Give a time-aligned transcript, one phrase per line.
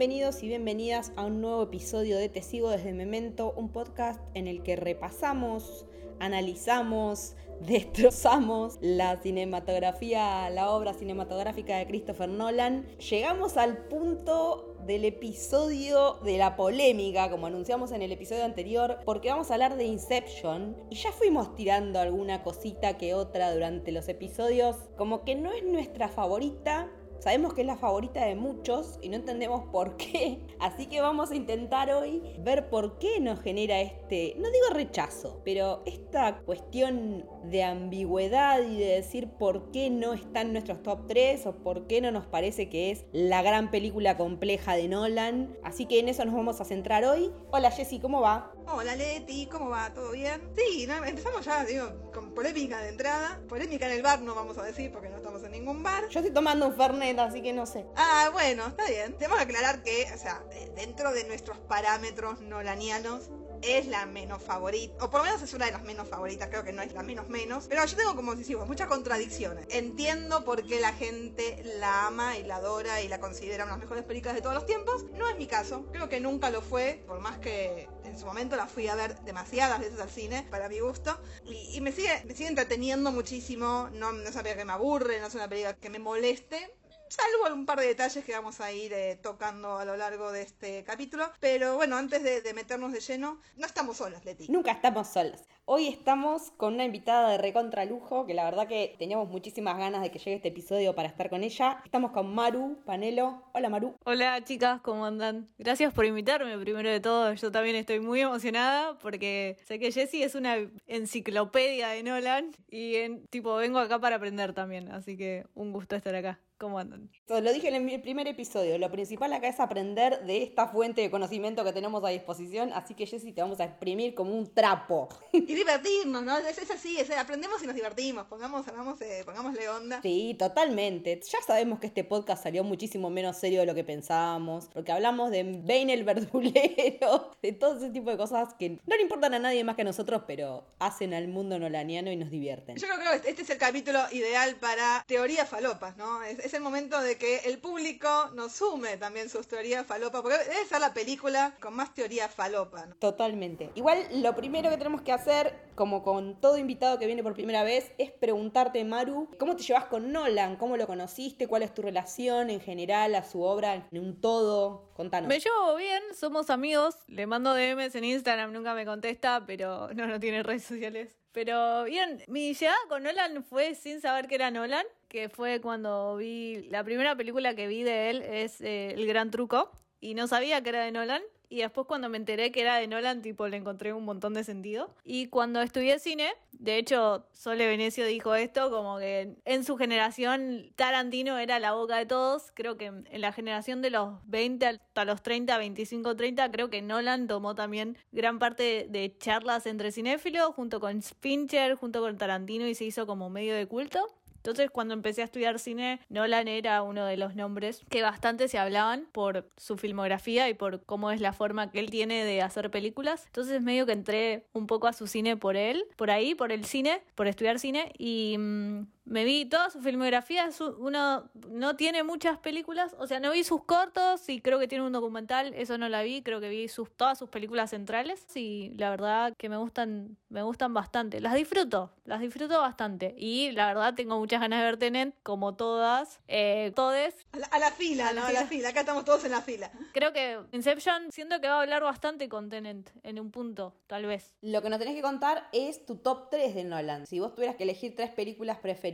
[0.00, 4.48] Bienvenidos y bienvenidas a un nuevo episodio de Te Sigo desde Memento, un podcast en
[4.48, 5.84] el que repasamos,
[6.18, 12.86] analizamos, destrozamos la cinematografía, la obra cinematográfica de Christopher Nolan.
[13.10, 19.28] Llegamos al punto del episodio de la polémica, como anunciamos en el episodio anterior, porque
[19.28, 24.08] vamos a hablar de Inception y ya fuimos tirando alguna cosita que otra durante los
[24.08, 29.10] episodios, como que no es nuestra favorita, Sabemos que es la favorita de muchos y
[29.10, 30.40] no entendemos por qué.
[30.58, 35.42] Así que vamos a intentar hoy ver por qué nos genera este, no digo rechazo,
[35.44, 41.06] pero esta cuestión de ambigüedad y de decir por qué no está en nuestros top
[41.08, 45.56] 3 o por qué no nos parece que es la gran película compleja de Nolan.
[45.62, 47.30] Así que en eso nos vamos a centrar hoy.
[47.50, 48.52] Hola Jessy, ¿cómo va?
[48.72, 49.92] Hola Leti, ¿cómo va?
[49.92, 50.40] ¿Todo bien?
[50.56, 53.40] Sí, empezamos ya, digo, con polémica de entrada.
[53.48, 56.08] Polémica en el bar no vamos a decir porque no estamos en ningún bar.
[56.08, 57.86] Yo estoy tomando un Fernet, así que no sé.
[57.96, 59.16] Ah, bueno, está bien.
[59.16, 63.30] Tenemos que aclarar que, o sea, eh, dentro de nuestros parámetros nolanianos,
[63.62, 66.64] es la menos favorita, o por lo menos es una de las menos favoritas, creo
[66.64, 69.66] que no es la menos menos, pero yo tengo como decimos muchas contradicciones.
[69.70, 73.78] Entiendo por qué la gente la ama y la adora y la considera una de
[73.78, 75.04] las mejores películas de todos los tiempos.
[75.12, 78.56] No es mi caso, creo que nunca lo fue, por más que en su momento
[78.56, 82.34] la fui a ver demasiadas veces al cine, para mi gusto, y, me, sigue, me
[82.34, 85.98] sigue entreteniendo muchísimo, no, no película que me aburre, no es una película que me
[85.98, 86.74] moleste,
[87.10, 90.42] salvo un par de detalles que vamos a ir eh, tocando a lo largo de
[90.42, 91.30] este capítulo.
[91.40, 94.46] Pero bueno, antes de, de, meternos de lleno, no estamos solas, Leti.
[94.48, 95.42] Nunca estamos solas.
[95.66, 100.02] Hoy estamos con una invitada de recontra lujo, que la verdad que teníamos muchísimas ganas
[100.02, 101.80] de que llegue este episodio para estar con ella.
[101.84, 103.44] Estamos con Maru Panelo.
[103.52, 103.94] Hola Maru.
[104.04, 105.48] Hola chicas, ¿cómo andan?
[105.58, 107.32] Gracias por invitarme, primero de todo.
[107.34, 110.56] Yo también estoy muy emocionada porque sé que Jessie es una
[110.88, 115.94] enciclopedia de Nolan y en, tipo vengo acá para aprender también, así que un gusto
[115.94, 116.40] estar acá.
[116.60, 117.08] ¿Cómo andan?
[117.26, 121.10] Lo dije en el primer episodio, lo principal acá es aprender de esta fuente de
[121.10, 125.08] conocimiento que tenemos a disposición, así que Jessy te vamos a exprimir como un trapo.
[125.32, 126.38] Y divertirnos, ¿no?
[126.38, 130.00] Es, así, es, aprendemos y nos divertimos, pongamos, hagamos, eh, pongámosle onda.
[130.02, 131.20] Sí, totalmente.
[131.20, 135.30] Ya sabemos que este podcast salió muchísimo menos serio de lo que pensábamos, porque hablamos
[135.30, 139.38] de Bane el verdulero, de todo ese tipo de cosas que no le importan a
[139.38, 142.76] nadie más que a nosotros, pero hacen al mundo nolaniano y nos divierten.
[142.76, 146.22] Yo creo que este es el capítulo ideal para teorías falopas, ¿no?
[146.22, 150.38] Es, es el momento de que el público nos sume también sus teorías falopa, porque
[150.38, 152.86] debe ser la película con más teoría falopa.
[152.98, 153.70] Totalmente.
[153.74, 155.39] Igual lo primero que tenemos que hacer,
[155.74, 159.86] como con todo invitado que viene por primera vez, es preguntarte, Maru, ¿cómo te llevas
[159.86, 160.56] con Nolan?
[160.56, 161.46] ¿Cómo lo conociste?
[161.46, 164.90] ¿Cuál es tu relación en general a su obra en un todo?
[164.94, 165.28] Contanos.
[165.28, 170.06] Me llevo bien, somos amigos, le mando DMs en Instagram, nunca me contesta, pero no,
[170.06, 171.16] no tiene redes sociales.
[171.32, 176.16] Pero bien, mi llegada con Nolan fue sin saber que era Nolan, que fue cuando
[176.16, 180.26] vi, la primera película que vi de él es eh, El Gran Truco, y no
[180.26, 181.22] sabía que era de Nolan.
[181.50, 184.44] Y después cuando me enteré que era de Nolan, tipo, le encontré un montón de
[184.44, 184.94] sentido.
[185.04, 190.70] Y cuando estudié cine, de hecho, Sole Venecio dijo esto, como que en su generación
[190.76, 192.52] Tarantino era la boca de todos.
[192.54, 196.82] Creo que en la generación de los 20 hasta los 30, 25, 30, creo que
[196.82, 202.68] Nolan tomó también gran parte de charlas entre cinéfilos, junto con Fincher, junto con Tarantino,
[202.68, 204.06] y se hizo como medio de culto.
[204.40, 208.58] Entonces, cuando empecé a estudiar cine, Nolan era uno de los nombres que bastante se
[208.58, 212.70] hablaban por su filmografía y por cómo es la forma que él tiene de hacer
[212.70, 213.26] películas.
[213.26, 216.64] Entonces, medio que entré un poco a su cine por él, por ahí, por el
[216.64, 222.38] cine, por estudiar cine y mm, me vi toda su filmografía, uno no tiene muchas
[222.38, 225.88] películas, o sea, no vi sus cortos y creo que tiene un documental, eso no
[225.88, 229.56] la vi, creo que vi sus, todas sus películas centrales y la verdad que me
[229.56, 234.60] gustan, me gustan bastante, las disfruto, las disfruto bastante y la verdad tengo muchas ganas
[234.60, 237.14] de ver Tenet, como todas, eh, todes.
[237.50, 238.24] A la, fila, ¿no?
[238.24, 239.70] A la fila, acá estamos todos en la fila.
[239.92, 244.06] Creo que Inception siento que va a hablar bastante con Tenet en un punto, tal
[244.06, 244.32] vez.
[244.42, 247.56] Lo que nos tenés que contar es tu top 3 de Nolan, si vos tuvieras
[247.56, 248.89] que elegir tres películas preferidas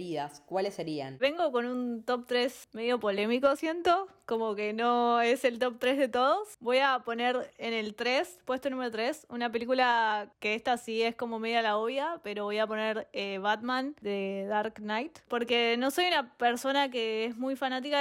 [0.46, 1.18] ¿cuáles serían?
[1.18, 5.98] Vengo con un top 3 medio polémico, siento, como que no es el top 3
[5.98, 6.56] de todos.
[6.60, 11.14] Voy a poner en el 3, puesto número 3, una película que esta sí es
[11.14, 15.90] como media la obvia, pero voy a poner eh, Batman de Dark Knight, porque no
[15.90, 17.98] soy una persona que es muy fanática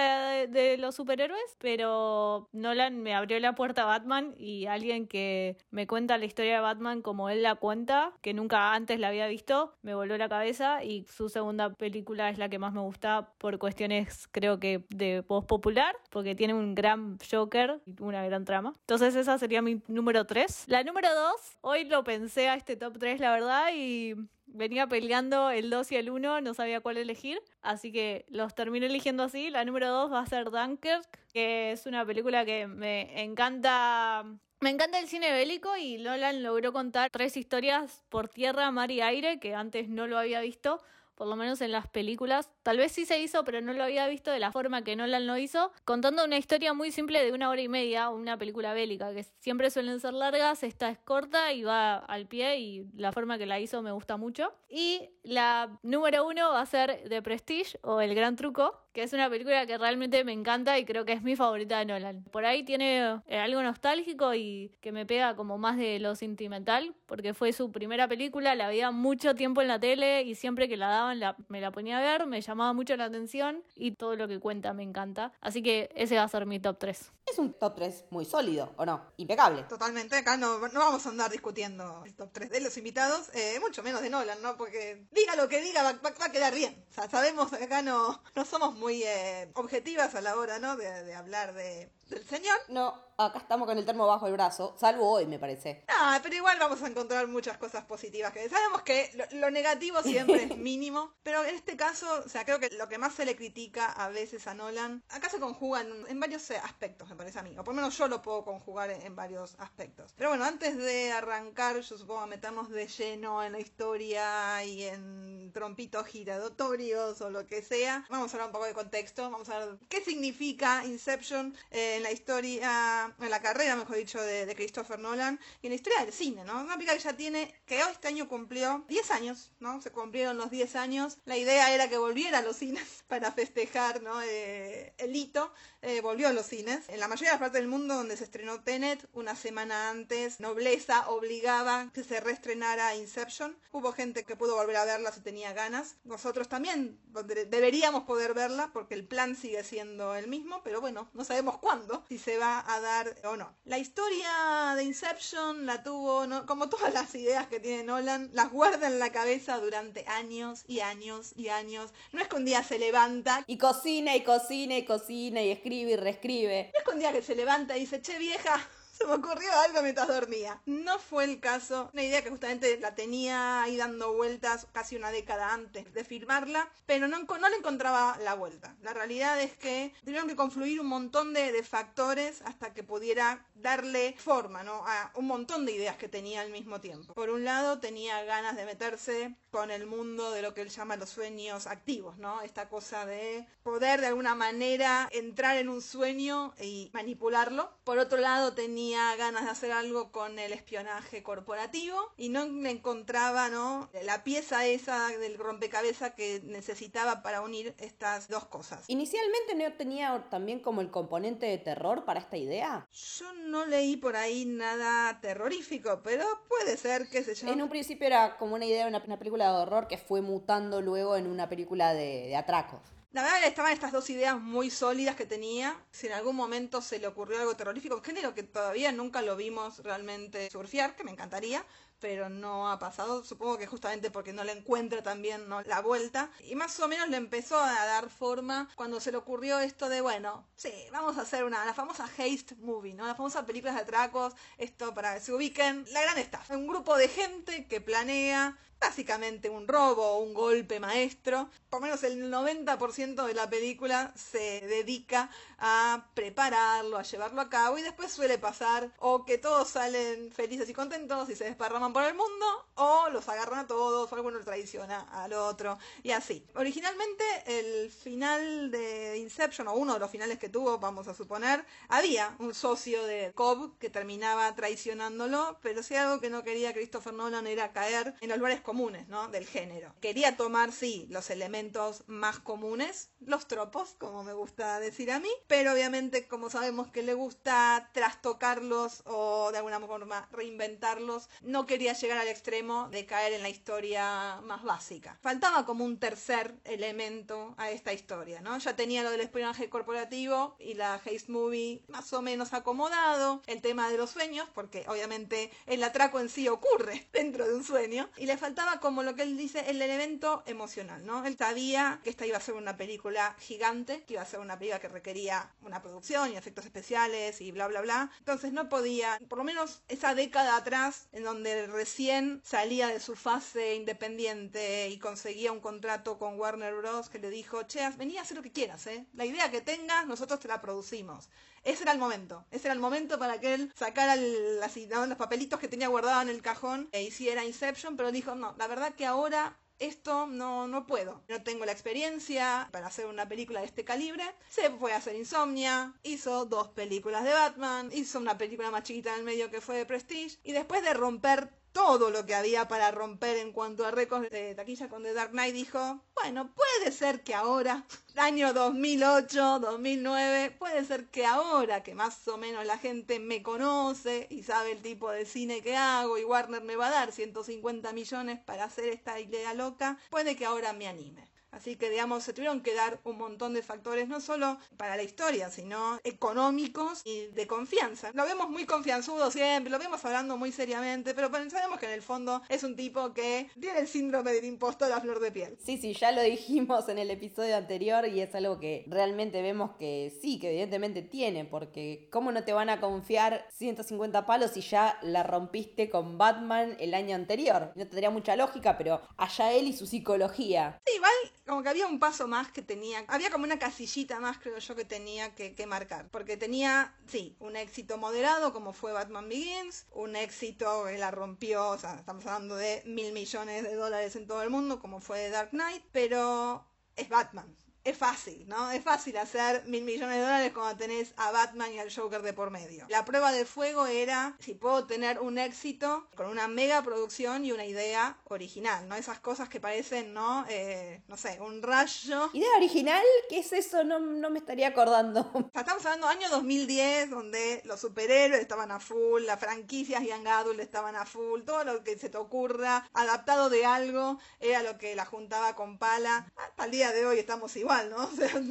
[0.48, 5.88] de, los superhéroes, pero Nolan me abrió la puerta a Batman y alguien que me
[5.88, 9.74] cuenta la historia de Batman como él la cuenta, que nunca antes la había visto,
[9.84, 13.58] me voló la cabeza y su segunda película es la que más me gusta por
[13.60, 18.72] cuestiones creo que de voz popular, porque tiene un gran Joker y una gran trama.
[18.80, 20.64] Entonces esa sería mi número 3.
[20.68, 24.16] La número 2, hoy lo pensé a este top 3 la verdad y
[24.46, 28.86] venía peleando el 2 y el 1, no sabía cuál elegir, así que los terminé
[28.86, 29.50] eligiendo así.
[29.50, 34.24] La número 2 va a ser Dunkirk, que es una película que me encanta
[34.62, 39.02] me encanta el cine bélico y Nolan logró contar tres historias por tierra, mar y
[39.02, 40.82] aire que antes no lo había visto,
[41.14, 42.50] por lo menos en las películas.
[42.66, 45.28] Tal vez sí se hizo, pero no lo había visto de la forma que Nolan
[45.28, 49.14] lo hizo, contando una historia muy simple de una hora y media, una película bélica,
[49.14, 53.38] que siempre suelen ser largas, esta es corta y va al pie y la forma
[53.38, 54.52] que la hizo me gusta mucho.
[54.68, 59.14] Y la número uno va a ser The Prestige o El Gran Truco, que es
[59.14, 62.24] una película que realmente me encanta y creo que es mi favorita de Nolan.
[62.32, 66.96] Por ahí tiene eh, algo nostálgico y que me pega como más de lo sentimental,
[67.06, 70.78] porque fue su primera película, la veía mucho tiempo en la tele y siempre que
[70.78, 74.16] la daban la, me la ponía a ver, me llamaba mucho la atención y todo
[74.16, 75.32] lo que cuenta me encanta.
[75.42, 77.12] Así que ese va a ser mi top 3.
[77.32, 79.02] Es un top 3 muy sólido, ¿o no?
[79.18, 79.64] Impecable.
[79.64, 83.60] Totalmente, acá no, no vamos a andar discutiendo el top 3 de los invitados, eh,
[83.60, 84.56] mucho menos de Nolan, ¿no?
[84.58, 86.86] Porque diga lo que diga, va, va- va a quedar bien.
[86.92, 90.76] O sea, sabemos que acá no, no somos muy eh, objetivas a la hora, ¿no?
[90.78, 92.58] De, de hablar de, del señor.
[92.70, 95.84] No, acá estamos con el termo bajo el brazo, salvo hoy, me parece.
[95.88, 98.32] Ah, pero igual vamos a encontrar muchas cosas positivas.
[98.34, 102.46] Que sabemos que lo, lo negativo siempre es mínimo, pero en este caso, o sea,
[102.46, 105.82] creo que lo que más se le critica a veces a Nolan, acá se conjuga
[105.82, 108.22] en, en varios eh, aspectos, me parece a mí, o por lo menos yo lo
[108.22, 110.14] puedo conjugar en, en varios aspectos.
[110.18, 114.84] Pero bueno, antes de arrancar, yo supongo a meternos de lleno en la historia y
[114.84, 119.50] en trompitos giratorios o lo que sea, vamos a hablar un poco de contexto, vamos
[119.50, 124.54] a ver qué significa Inception eh, en la historia, en la carrera, mejor dicho, de,
[124.56, 126.62] Christopher Nolan y en la historia del cine, ¿no?
[126.62, 129.82] Una película que ya tiene, que hoy este año cumplió 10 años, ¿no?
[129.82, 131.18] Se cumplieron los 10 años.
[131.26, 134.22] La idea era que volviera a los cines para festejar, ¿no?
[134.22, 135.52] Eh, el hito.
[135.82, 136.86] Eh, volvió a los cines.
[136.88, 140.40] En la mayoría de las partes del mundo donde se estrenó Tenet, una semana antes,
[140.40, 143.56] Nobleza obligaba que se reestrenara Inception.
[143.72, 145.98] Hubo gente que pudo volver a verla si tenía ganas.
[146.04, 151.08] Nosotros también de- deberíamos poder verla porque el plan sigue siendo el mismo, pero bueno,
[151.14, 153.54] no sabemos cuándo, si se va a dar o no.
[153.66, 156.46] La historia de Inception la tuvo, ¿no?
[156.46, 160.80] como todas las ideas que tiene Nolan, las guarda en la cabeza durante años y
[160.80, 161.94] años y años.
[162.12, 165.92] No es que un día se levanta Y cocina y cocina y cocina y escribe
[165.92, 166.72] y reescribe.
[166.74, 168.60] no es que un día que se levanta y dice, che vieja,
[168.98, 170.62] se me ocurrió algo mientras dormía.
[170.66, 171.90] No fue el caso.
[171.94, 176.70] Una idea que justamente la tenía ahí dando vueltas casi una década antes de firmarla,
[176.86, 178.76] pero no, no le encontraba la vuelta.
[178.82, 183.46] La realidad es que tuvieron que confluir un montón de, de factores hasta que pudiera
[183.56, 184.84] darle forma ¿no?
[184.86, 187.14] a un montón de ideas que tenía al mismo tiempo.
[187.14, 190.98] Por un lado, tenía ganas de meterse con el mundo de lo que él llama
[190.98, 192.42] los sueños activos, ¿no?
[192.42, 197.72] Esta cosa de poder de alguna manera entrar en un sueño y manipularlo.
[197.86, 202.70] Por otro lado, tenía ganas de hacer algo con el espionaje corporativo y no le
[202.70, 203.90] encontraba, ¿no?
[204.04, 208.84] La pieza esa del rompecabezas que necesitaba para unir estas dos cosas.
[208.88, 212.88] Inicialmente no tenía también como el componente de terror para esta idea.
[212.92, 217.48] Yo no leí por ahí nada terrorífico, pero puede ser, qué sé yo.
[217.48, 220.22] En un principio era como una idea de una, una película de horror que fue
[220.22, 222.95] mutando luego en una película de, de atracos.
[223.16, 225.82] La verdad estaban estas dos ideas muy sólidas que tenía.
[225.90, 229.82] Si en algún momento se le ocurrió algo terrorífico, género que todavía nunca lo vimos
[229.84, 231.66] realmente surfear, que me encantaría,
[232.00, 233.24] pero no ha pasado.
[233.24, 235.62] Supongo que justamente porque no le encuentra también ¿no?
[235.64, 236.30] la vuelta.
[236.42, 240.02] Y más o menos le empezó a dar forma cuando se le ocurrió esto de,
[240.02, 243.06] bueno, sí, vamos a hacer una, la famosa Haste Movie, ¿no?
[243.06, 245.86] La famosa película de atracos, esto para que se ubiquen.
[245.92, 246.56] La gran estafa.
[246.56, 251.50] Un grupo de gente que planea básicamente un robo un golpe maestro.
[251.70, 257.78] Por menos el 90% de la película se dedica a prepararlo, a llevarlo a cabo
[257.78, 262.04] y después suele pasar o que todos salen felices y contentos y se desparraman por
[262.04, 266.46] el mundo o los agarran a todos o alguno traiciona al otro y así.
[266.56, 271.66] Originalmente el final de Inception o uno de los finales que tuvo, vamos a suponer,
[271.88, 277.14] había un socio de Cobb que terminaba traicionándolo, pero si algo que no quería Christopher
[277.14, 279.28] Nolan era caer en los lugares comunes, ¿no?
[279.30, 279.94] Del género.
[280.02, 285.30] Quería tomar, sí, los elementos más comunes, los tropos, como me gusta decir a mí,
[285.48, 291.92] pero obviamente como sabemos que le gusta trastocarlos o de alguna forma reinventarlos, no quería
[291.92, 295.18] llegar al extremo de caer en la historia más básica.
[295.22, 298.58] Faltaba como un tercer elemento a esta historia, ¿no?
[298.58, 303.62] Ya tenía lo del espionaje corporativo y la Haste Movie más o menos acomodado, el
[303.62, 308.10] tema de los sueños, porque obviamente el atraco en sí ocurre dentro de un sueño,
[308.16, 311.26] y le faltaba como lo que él dice, el elemento emocional, ¿no?
[311.26, 314.58] Él sabía que esta iba a ser una película gigante, que iba a ser una
[314.58, 318.12] película que requería una producción y efectos especiales y bla, bla, bla.
[318.20, 323.16] Entonces no podía, por lo menos esa década atrás, en donde recién salía de su
[323.16, 327.10] fase independiente y conseguía un contrato con Warner Bros.
[327.10, 329.06] que le dijo, che, vení a hacer lo que quieras, ¿eh?
[329.14, 331.30] La idea que tengas, nosotros te la producimos.
[331.64, 332.46] Ese era el momento.
[332.52, 336.42] Ese era el momento para que él sacara los papelitos que tenía guardado en el
[336.42, 341.24] cajón e hiciera Inception, pero dijo, no, la verdad que ahora esto no, no puedo.
[341.28, 344.24] No tengo la experiencia para hacer una película de este calibre.
[344.50, 349.14] Se fue a hacer Insomnia, hizo dos películas de Batman, hizo una película más chiquita
[349.14, 352.70] en el medio que fue de Prestige, y después de romper todo lo que había
[352.70, 356.94] para romper en cuanto a récords de taquilla con The Dark Knight, dijo, bueno, puede
[356.94, 362.78] ser que ahora, año 2008, 2009, puede ser que ahora que más o menos la
[362.78, 366.88] gente me conoce y sabe el tipo de cine que hago y Warner me va
[366.88, 371.35] a dar 150 millones para hacer esta idea loca, puede que ahora me anime.
[371.56, 375.04] Así que, digamos, se tuvieron que dar un montón de factores, no solo para la
[375.04, 378.12] historia, sino económicos y de confianza.
[378.14, 382.02] Lo vemos muy confianzudo siempre, lo vemos hablando muy seriamente, pero sabemos que en el
[382.02, 385.58] fondo es un tipo que tiene el síndrome del impostor a flor de piel.
[385.64, 389.72] Sí, sí, ya lo dijimos en el episodio anterior y es algo que realmente vemos
[389.78, 394.62] que sí, que evidentemente tiene, porque ¿cómo no te van a confiar 150 palos si
[394.62, 397.72] ya la rompiste con Batman el año anterior?
[397.76, 400.82] No tendría mucha lógica, pero allá él y su psicología.
[400.86, 401.12] Sí, igual
[401.46, 404.76] como que había un paso más que tenía, había como una casillita más, creo yo,
[404.76, 406.10] que tenía que, marcar.
[406.10, 411.70] Porque tenía, sí, un éxito moderado como fue Batman Begins, un éxito que la rompió,
[411.70, 415.30] o sea, estamos hablando de mil millones de dólares en todo el mundo como fue
[415.30, 418.72] Dark Knight, pero es Batman es fácil, ¿no?
[418.72, 422.34] Es fácil hacer mil millones de dólares cuando tenés a Batman y al Joker de
[422.34, 422.88] por medio.
[422.90, 427.52] La prueba de fuego era si puedo tener un éxito con una mega producción y
[427.52, 428.96] una idea original, ¿no?
[428.96, 430.46] Esas cosas que parecen, ¿no?
[430.50, 432.32] Eh, no sé, un rayo.
[432.34, 433.04] ¿Idea original?
[433.30, 433.84] ¿Qué es eso?
[433.84, 435.32] No, no me estaría acordando.
[435.54, 440.96] estamos hablando año 2010, donde los superhéroes estaban a full, las franquicias Young Adult estaban
[440.96, 445.06] a full, todo lo que se te ocurra, adaptado de algo, era lo que la
[445.06, 446.32] juntaba con pala.
[446.36, 448.06] Hasta el día de hoy estamos igual ¿no?
[448.16, 448.42] O sea,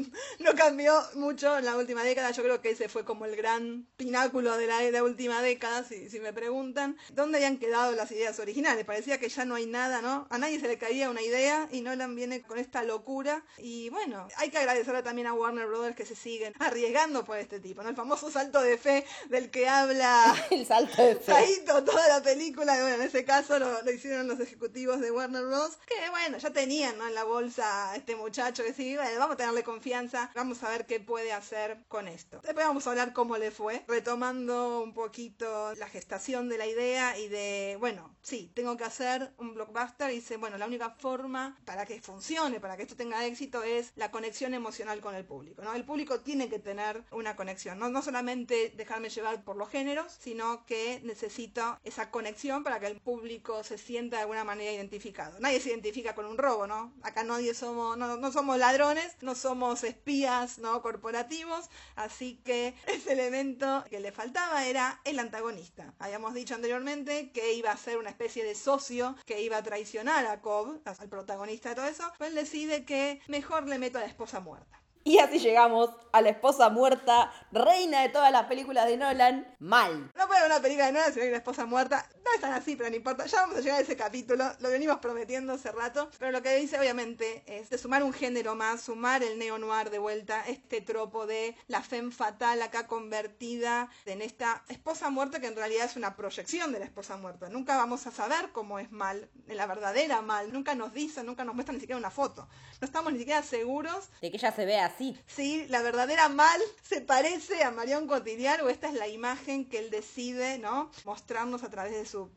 [0.40, 2.30] no cambió mucho en la última década.
[2.32, 6.10] Yo creo que ese fue como el gran pináculo de la, de última década, si,
[6.10, 6.96] si me preguntan.
[7.12, 8.84] ¿Dónde habían quedado las ideas originales?
[8.84, 10.26] Parecía que ya no hay nada, ¿no?
[10.30, 13.42] A nadie se le caía una idea y Nolan viene con esta locura.
[13.58, 17.60] Y bueno, hay que agradecerle también a Warner Brothers que se siguen arriesgando por este
[17.60, 17.88] tipo, ¿no?
[17.88, 21.32] El famoso salto de fe del que habla el salto de fe.
[21.32, 22.74] Saito toda la película.
[22.74, 25.78] Bueno, en ese caso lo, lo, hicieron los ejecutivos de Warner Bros.
[25.86, 27.06] Que bueno, ya tenían, ¿no?
[27.06, 31.00] En la bolsa este muchacho que sí, vamos a tenerle confianza, vamos a ver qué
[31.00, 32.40] puede hacer con esto.
[32.42, 37.18] Después vamos a hablar cómo le fue, retomando un poquito la gestación de la idea
[37.18, 41.58] y de, bueno, sí, tengo que hacer un blockbuster y dice, bueno, la única forma
[41.64, 45.62] para que funcione, para que esto tenga éxito es la conexión emocional con el público,
[45.62, 45.74] ¿no?
[45.74, 50.16] El público tiene que tener una conexión, no, no solamente dejarme llevar por los géneros,
[50.20, 55.38] sino que necesito esa conexión para que el público se sienta de alguna manera identificado.
[55.40, 56.92] Nadie se identifica con un robo, ¿no?
[57.02, 63.12] Acá nadie somos, no, no somos ladrones, no somos espías no corporativos, así que ese
[63.12, 65.94] elemento que le faltaba era el antagonista.
[65.98, 70.26] Habíamos dicho anteriormente que iba a ser una especie de socio que iba a traicionar
[70.26, 74.02] a Cobb, al protagonista de todo eso, pues él decide que mejor le meto a
[74.02, 74.83] la esposa muerta.
[75.06, 80.10] Y así llegamos a la esposa muerta, reina de todas las películas de Nolan, mal.
[80.16, 82.08] No puede haber una película de Nolan si no hay una esposa muerta.
[82.24, 83.26] No es tan así, pero no importa.
[83.26, 84.50] Ya vamos a llegar a ese capítulo.
[84.60, 86.08] Lo venimos prometiendo hace rato.
[86.18, 89.98] Pero lo que dice, obviamente, es de sumar un género más, sumar el neo-noir de
[89.98, 95.56] vuelta, este tropo de la femme fatal acá convertida en esta esposa muerta que en
[95.56, 97.50] realidad es una proyección de la esposa muerta.
[97.50, 100.50] Nunca vamos a saber cómo es mal, la verdadera mal.
[100.50, 102.48] Nunca nos dicen, nunca nos muestran ni siquiera una foto.
[102.80, 105.16] No estamos ni siquiera seguros de que ella se vea así.
[105.26, 109.78] Sí, la verdadera mal se parece a Marion Cotillard o esta es la imagen que
[109.78, 110.90] él decide, ¿no?
[111.04, 112.30] Mostrarnos a través de su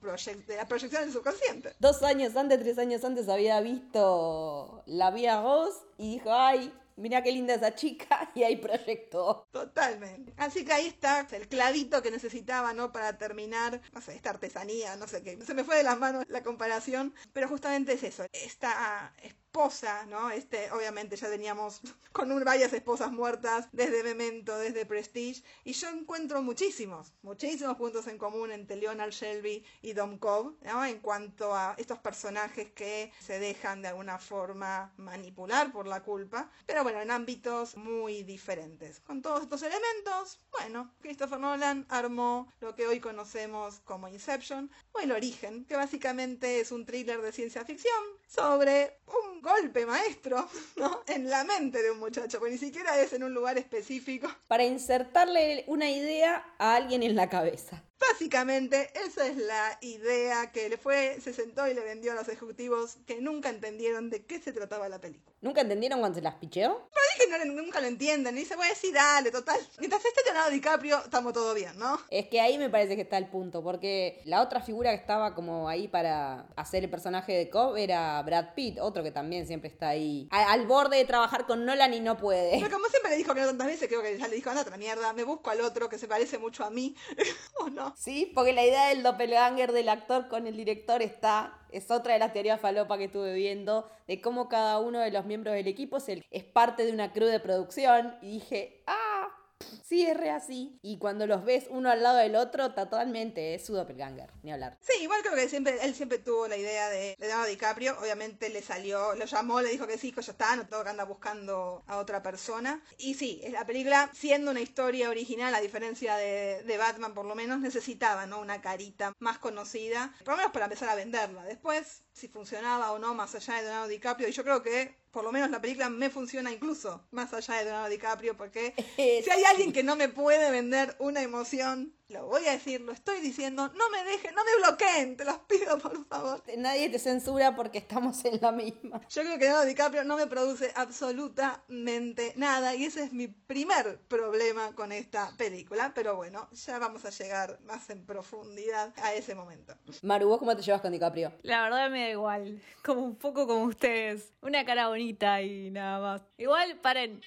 [0.47, 1.73] de la proyección del subconsciente.
[1.79, 7.21] Dos años antes, tres años antes había visto La Vía Rose y dijo, ay, Mira
[7.21, 9.47] qué linda esa chica y ahí proyectó.
[9.51, 10.33] Totalmente.
[10.35, 12.91] Así que ahí está el clavito que necesitaba, ¿no?
[12.91, 15.39] Para terminar, no sé, esta artesanía, no sé qué.
[15.45, 18.25] Se me fue de las manos la comparación, pero justamente es eso.
[18.33, 19.13] Esta
[19.57, 20.29] esposa, ¿no?
[20.29, 26.43] Este, obviamente ya teníamos con varias esposas muertas desde Memento, desde Prestige, y yo encuentro
[26.43, 30.85] muchísimos, muchísimos puntos en común entre Leonard Shelby y Dom Cobb, ¿no?
[30.85, 36.51] En cuanto a estos personajes que se dejan de alguna forma manipular por la culpa,
[36.67, 38.99] pero bueno, en ámbitos muy diferentes.
[38.99, 44.99] Con todos estos elementos, bueno, Christopher Nolan armó lo que hoy conocemos como Inception, o
[44.99, 51.03] El Origen, que básicamente es un thriller de ciencia ficción sobre un golpe maestro, ¿no?
[51.07, 54.27] En la mente de un muchacho, porque ni siquiera es en un lugar específico.
[54.47, 57.83] Para insertarle una idea a alguien en la cabeza.
[57.99, 62.27] Básicamente, esa es la idea que le fue, se sentó y le vendió a los
[62.27, 65.35] ejecutivos que nunca entendieron de qué se trataba la película.
[65.41, 66.89] ¿Nunca entendieron cuando se las picheó?
[66.93, 68.35] Pero dije que nunca lo entienden.
[68.35, 69.59] Y dice, a decir, dale, total.
[69.79, 71.99] Mientras esté Leonardo DiCaprio, estamos todo bien, ¿no?
[72.09, 75.35] Es que ahí me parece que está el punto, porque la otra figura que estaba
[75.35, 79.69] como ahí para hacer el personaje de Cobb era Brad Pitt, otro que también siempre
[79.69, 82.59] está ahí al, borde de trabajar con Nolan y no puede.
[82.59, 84.63] Pero como siempre le dijo que no tantas veces, creo que ya le dijo, anda
[84.63, 86.95] otra mierda, me busco al otro que se parece mucho a mí,
[87.59, 87.86] ¿o no?
[87.95, 92.19] Sí, porque la idea del doppelganger del actor con el director está, es otra de
[92.19, 95.97] las teorías falopa que estuve viendo, de cómo cada uno de los miembros del equipo
[95.97, 98.15] es parte de una crew de producción.
[98.21, 99.06] Y dije, ah,
[99.87, 100.77] Sí, es re así.
[100.81, 104.77] Y cuando los ves uno al lado del otro, totalmente es su doppelganger, ni hablar.
[104.81, 107.97] Sí, igual creo que siempre, él siempre tuvo la idea de Leonardo DiCaprio.
[108.01, 110.89] Obviamente le salió, lo llamó, le dijo que sí, que ya está, no todo que
[110.89, 112.83] anda buscando a otra persona.
[112.97, 117.35] Y sí, la película, siendo una historia original, a diferencia de, de Batman por lo
[117.35, 118.41] menos, necesitaba ¿no?
[118.41, 121.45] una carita más conocida, por lo menos para empezar a venderla.
[121.45, 125.23] Después, si funcionaba o no, más allá de Leonardo DiCaprio, y yo creo que por
[125.23, 129.43] lo menos la película me funciona incluso más allá de Leonardo DiCaprio, porque si hay
[129.45, 133.69] alguien que no me puede vender una emoción lo voy a decir, lo estoy diciendo,
[133.75, 136.41] no me dejen, no me bloqueen, te los pido por favor.
[136.57, 139.01] Nadie te censura porque estamos en la misma.
[139.09, 143.99] Yo creo que Leonardo DiCaprio no me produce absolutamente nada y ese es mi primer
[144.07, 149.35] problema con esta película, pero bueno, ya vamos a llegar más en profundidad a ese
[149.35, 149.75] momento.
[150.01, 151.33] Maru, ¿vos cómo te llevas con DiCaprio?
[151.41, 155.99] La verdad me da igual, como un poco como ustedes, una cara bonita y nada
[155.99, 156.21] más.
[156.37, 157.21] Igual, paren,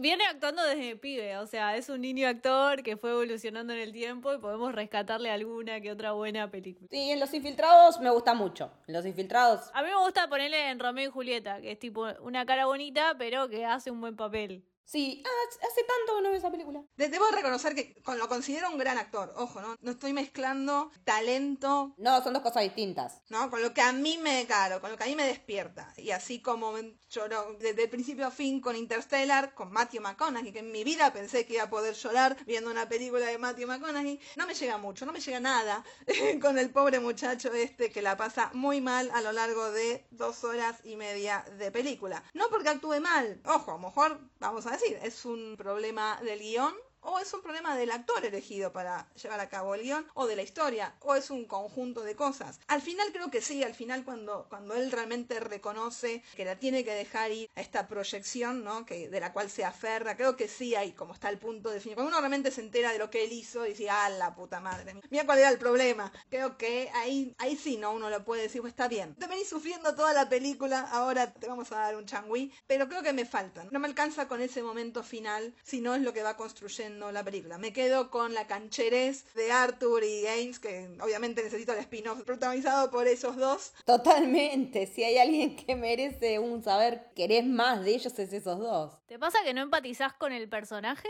[0.00, 3.92] viene actuando desde pibe, o sea, es un niño actor que fue evolucionando en el
[3.92, 6.88] tiempo y podemos rescatarle alguna que otra buena película.
[6.90, 8.70] Sí, en Los Infiltrados me gusta mucho.
[8.86, 9.70] En Los Infiltrados.
[9.74, 13.14] A mí me gusta ponerle en Romeo y Julieta, que es tipo una cara bonita,
[13.18, 14.64] pero que hace un buen papel.
[14.86, 16.80] Sí, ah, hace tanto que no veo esa película.
[16.96, 19.34] Debo reconocer que lo considero un gran actor.
[19.36, 19.74] Ojo, ¿no?
[19.80, 21.92] No estoy mezclando talento.
[21.98, 23.20] No, son dos cosas distintas.
[23.28, 25.92] No, con lo que a mí me, caro, con lo que a mí me despierta.
[25.96, 26.72] Y así como
[27.10, 31.12] lloro desde el principio a fin con Interstellar, con Matthew McConaughey, que en mi vida
[31.12, 34.20] pensé que iba a poder llorar viendo una película de Matthew McConaughey.
[34.36, 35.84] No me llega mucho, no me llega nada
[36.40, 40.44] con el pobre muchacho este que la pasa muy mal a lo largo de dos
[40.44, 42.22] horas y media de película.
[42.34, 43.40] No porque actúe mal.
[43.46, 46.74] Ojo, a lo mejor vamos a decir, es un problema del guion
[47.06, 50.36] o es un problema del actor elegido para llevar a cabo el guion, o de
[50.36, 52.58] la historia, o es un conjunto de cosas.
[52.66, 56.84] Al final creo que sí, al final cuando, cuando él realmente reconoce que la tiene
[56.84, 58.84] que dejar ir a esta proyección, ¿no?
[58.84, 61.80] Que, de la cual se aferra, creo que sí hay como está el punto de
[61.80, 61.94] fin.
[61.94, 65.00] Cuando uno realmente se entera de lo que él hizo, dice, ah, la puta madre,
[65.10, 66.12] mira cuál era el problema.
[66.28, 67.92] Creo que ahí, ahí sí, ¿no?
[67.92, 69.14] Uno lo puede decir, pues está bien.
[69.14, 73.02] Te venís sufriendo toda la película, ahora te vamos a dar un changui, pero creo
[73.02, 73.68] que me faltan.
[73.70, 77.24] No me alcanza con ese momento final, si no es lo que va construyendo la
[77.24, 77.58] película.
[77.58, 82.90] Me quedo con la cancherez de Arthur y Gaines, que obviamente necesito el spin-off protagonizado
[82.90, 83.72] por esos dos.
[83.84, 84.86] Totalmente.
[84.86, 88.92] Si hay alguien que merece un saber querés más de ellos, es esos dos.
[89.06, 91.08] ¿Te pasa que no empatizás con el personaje?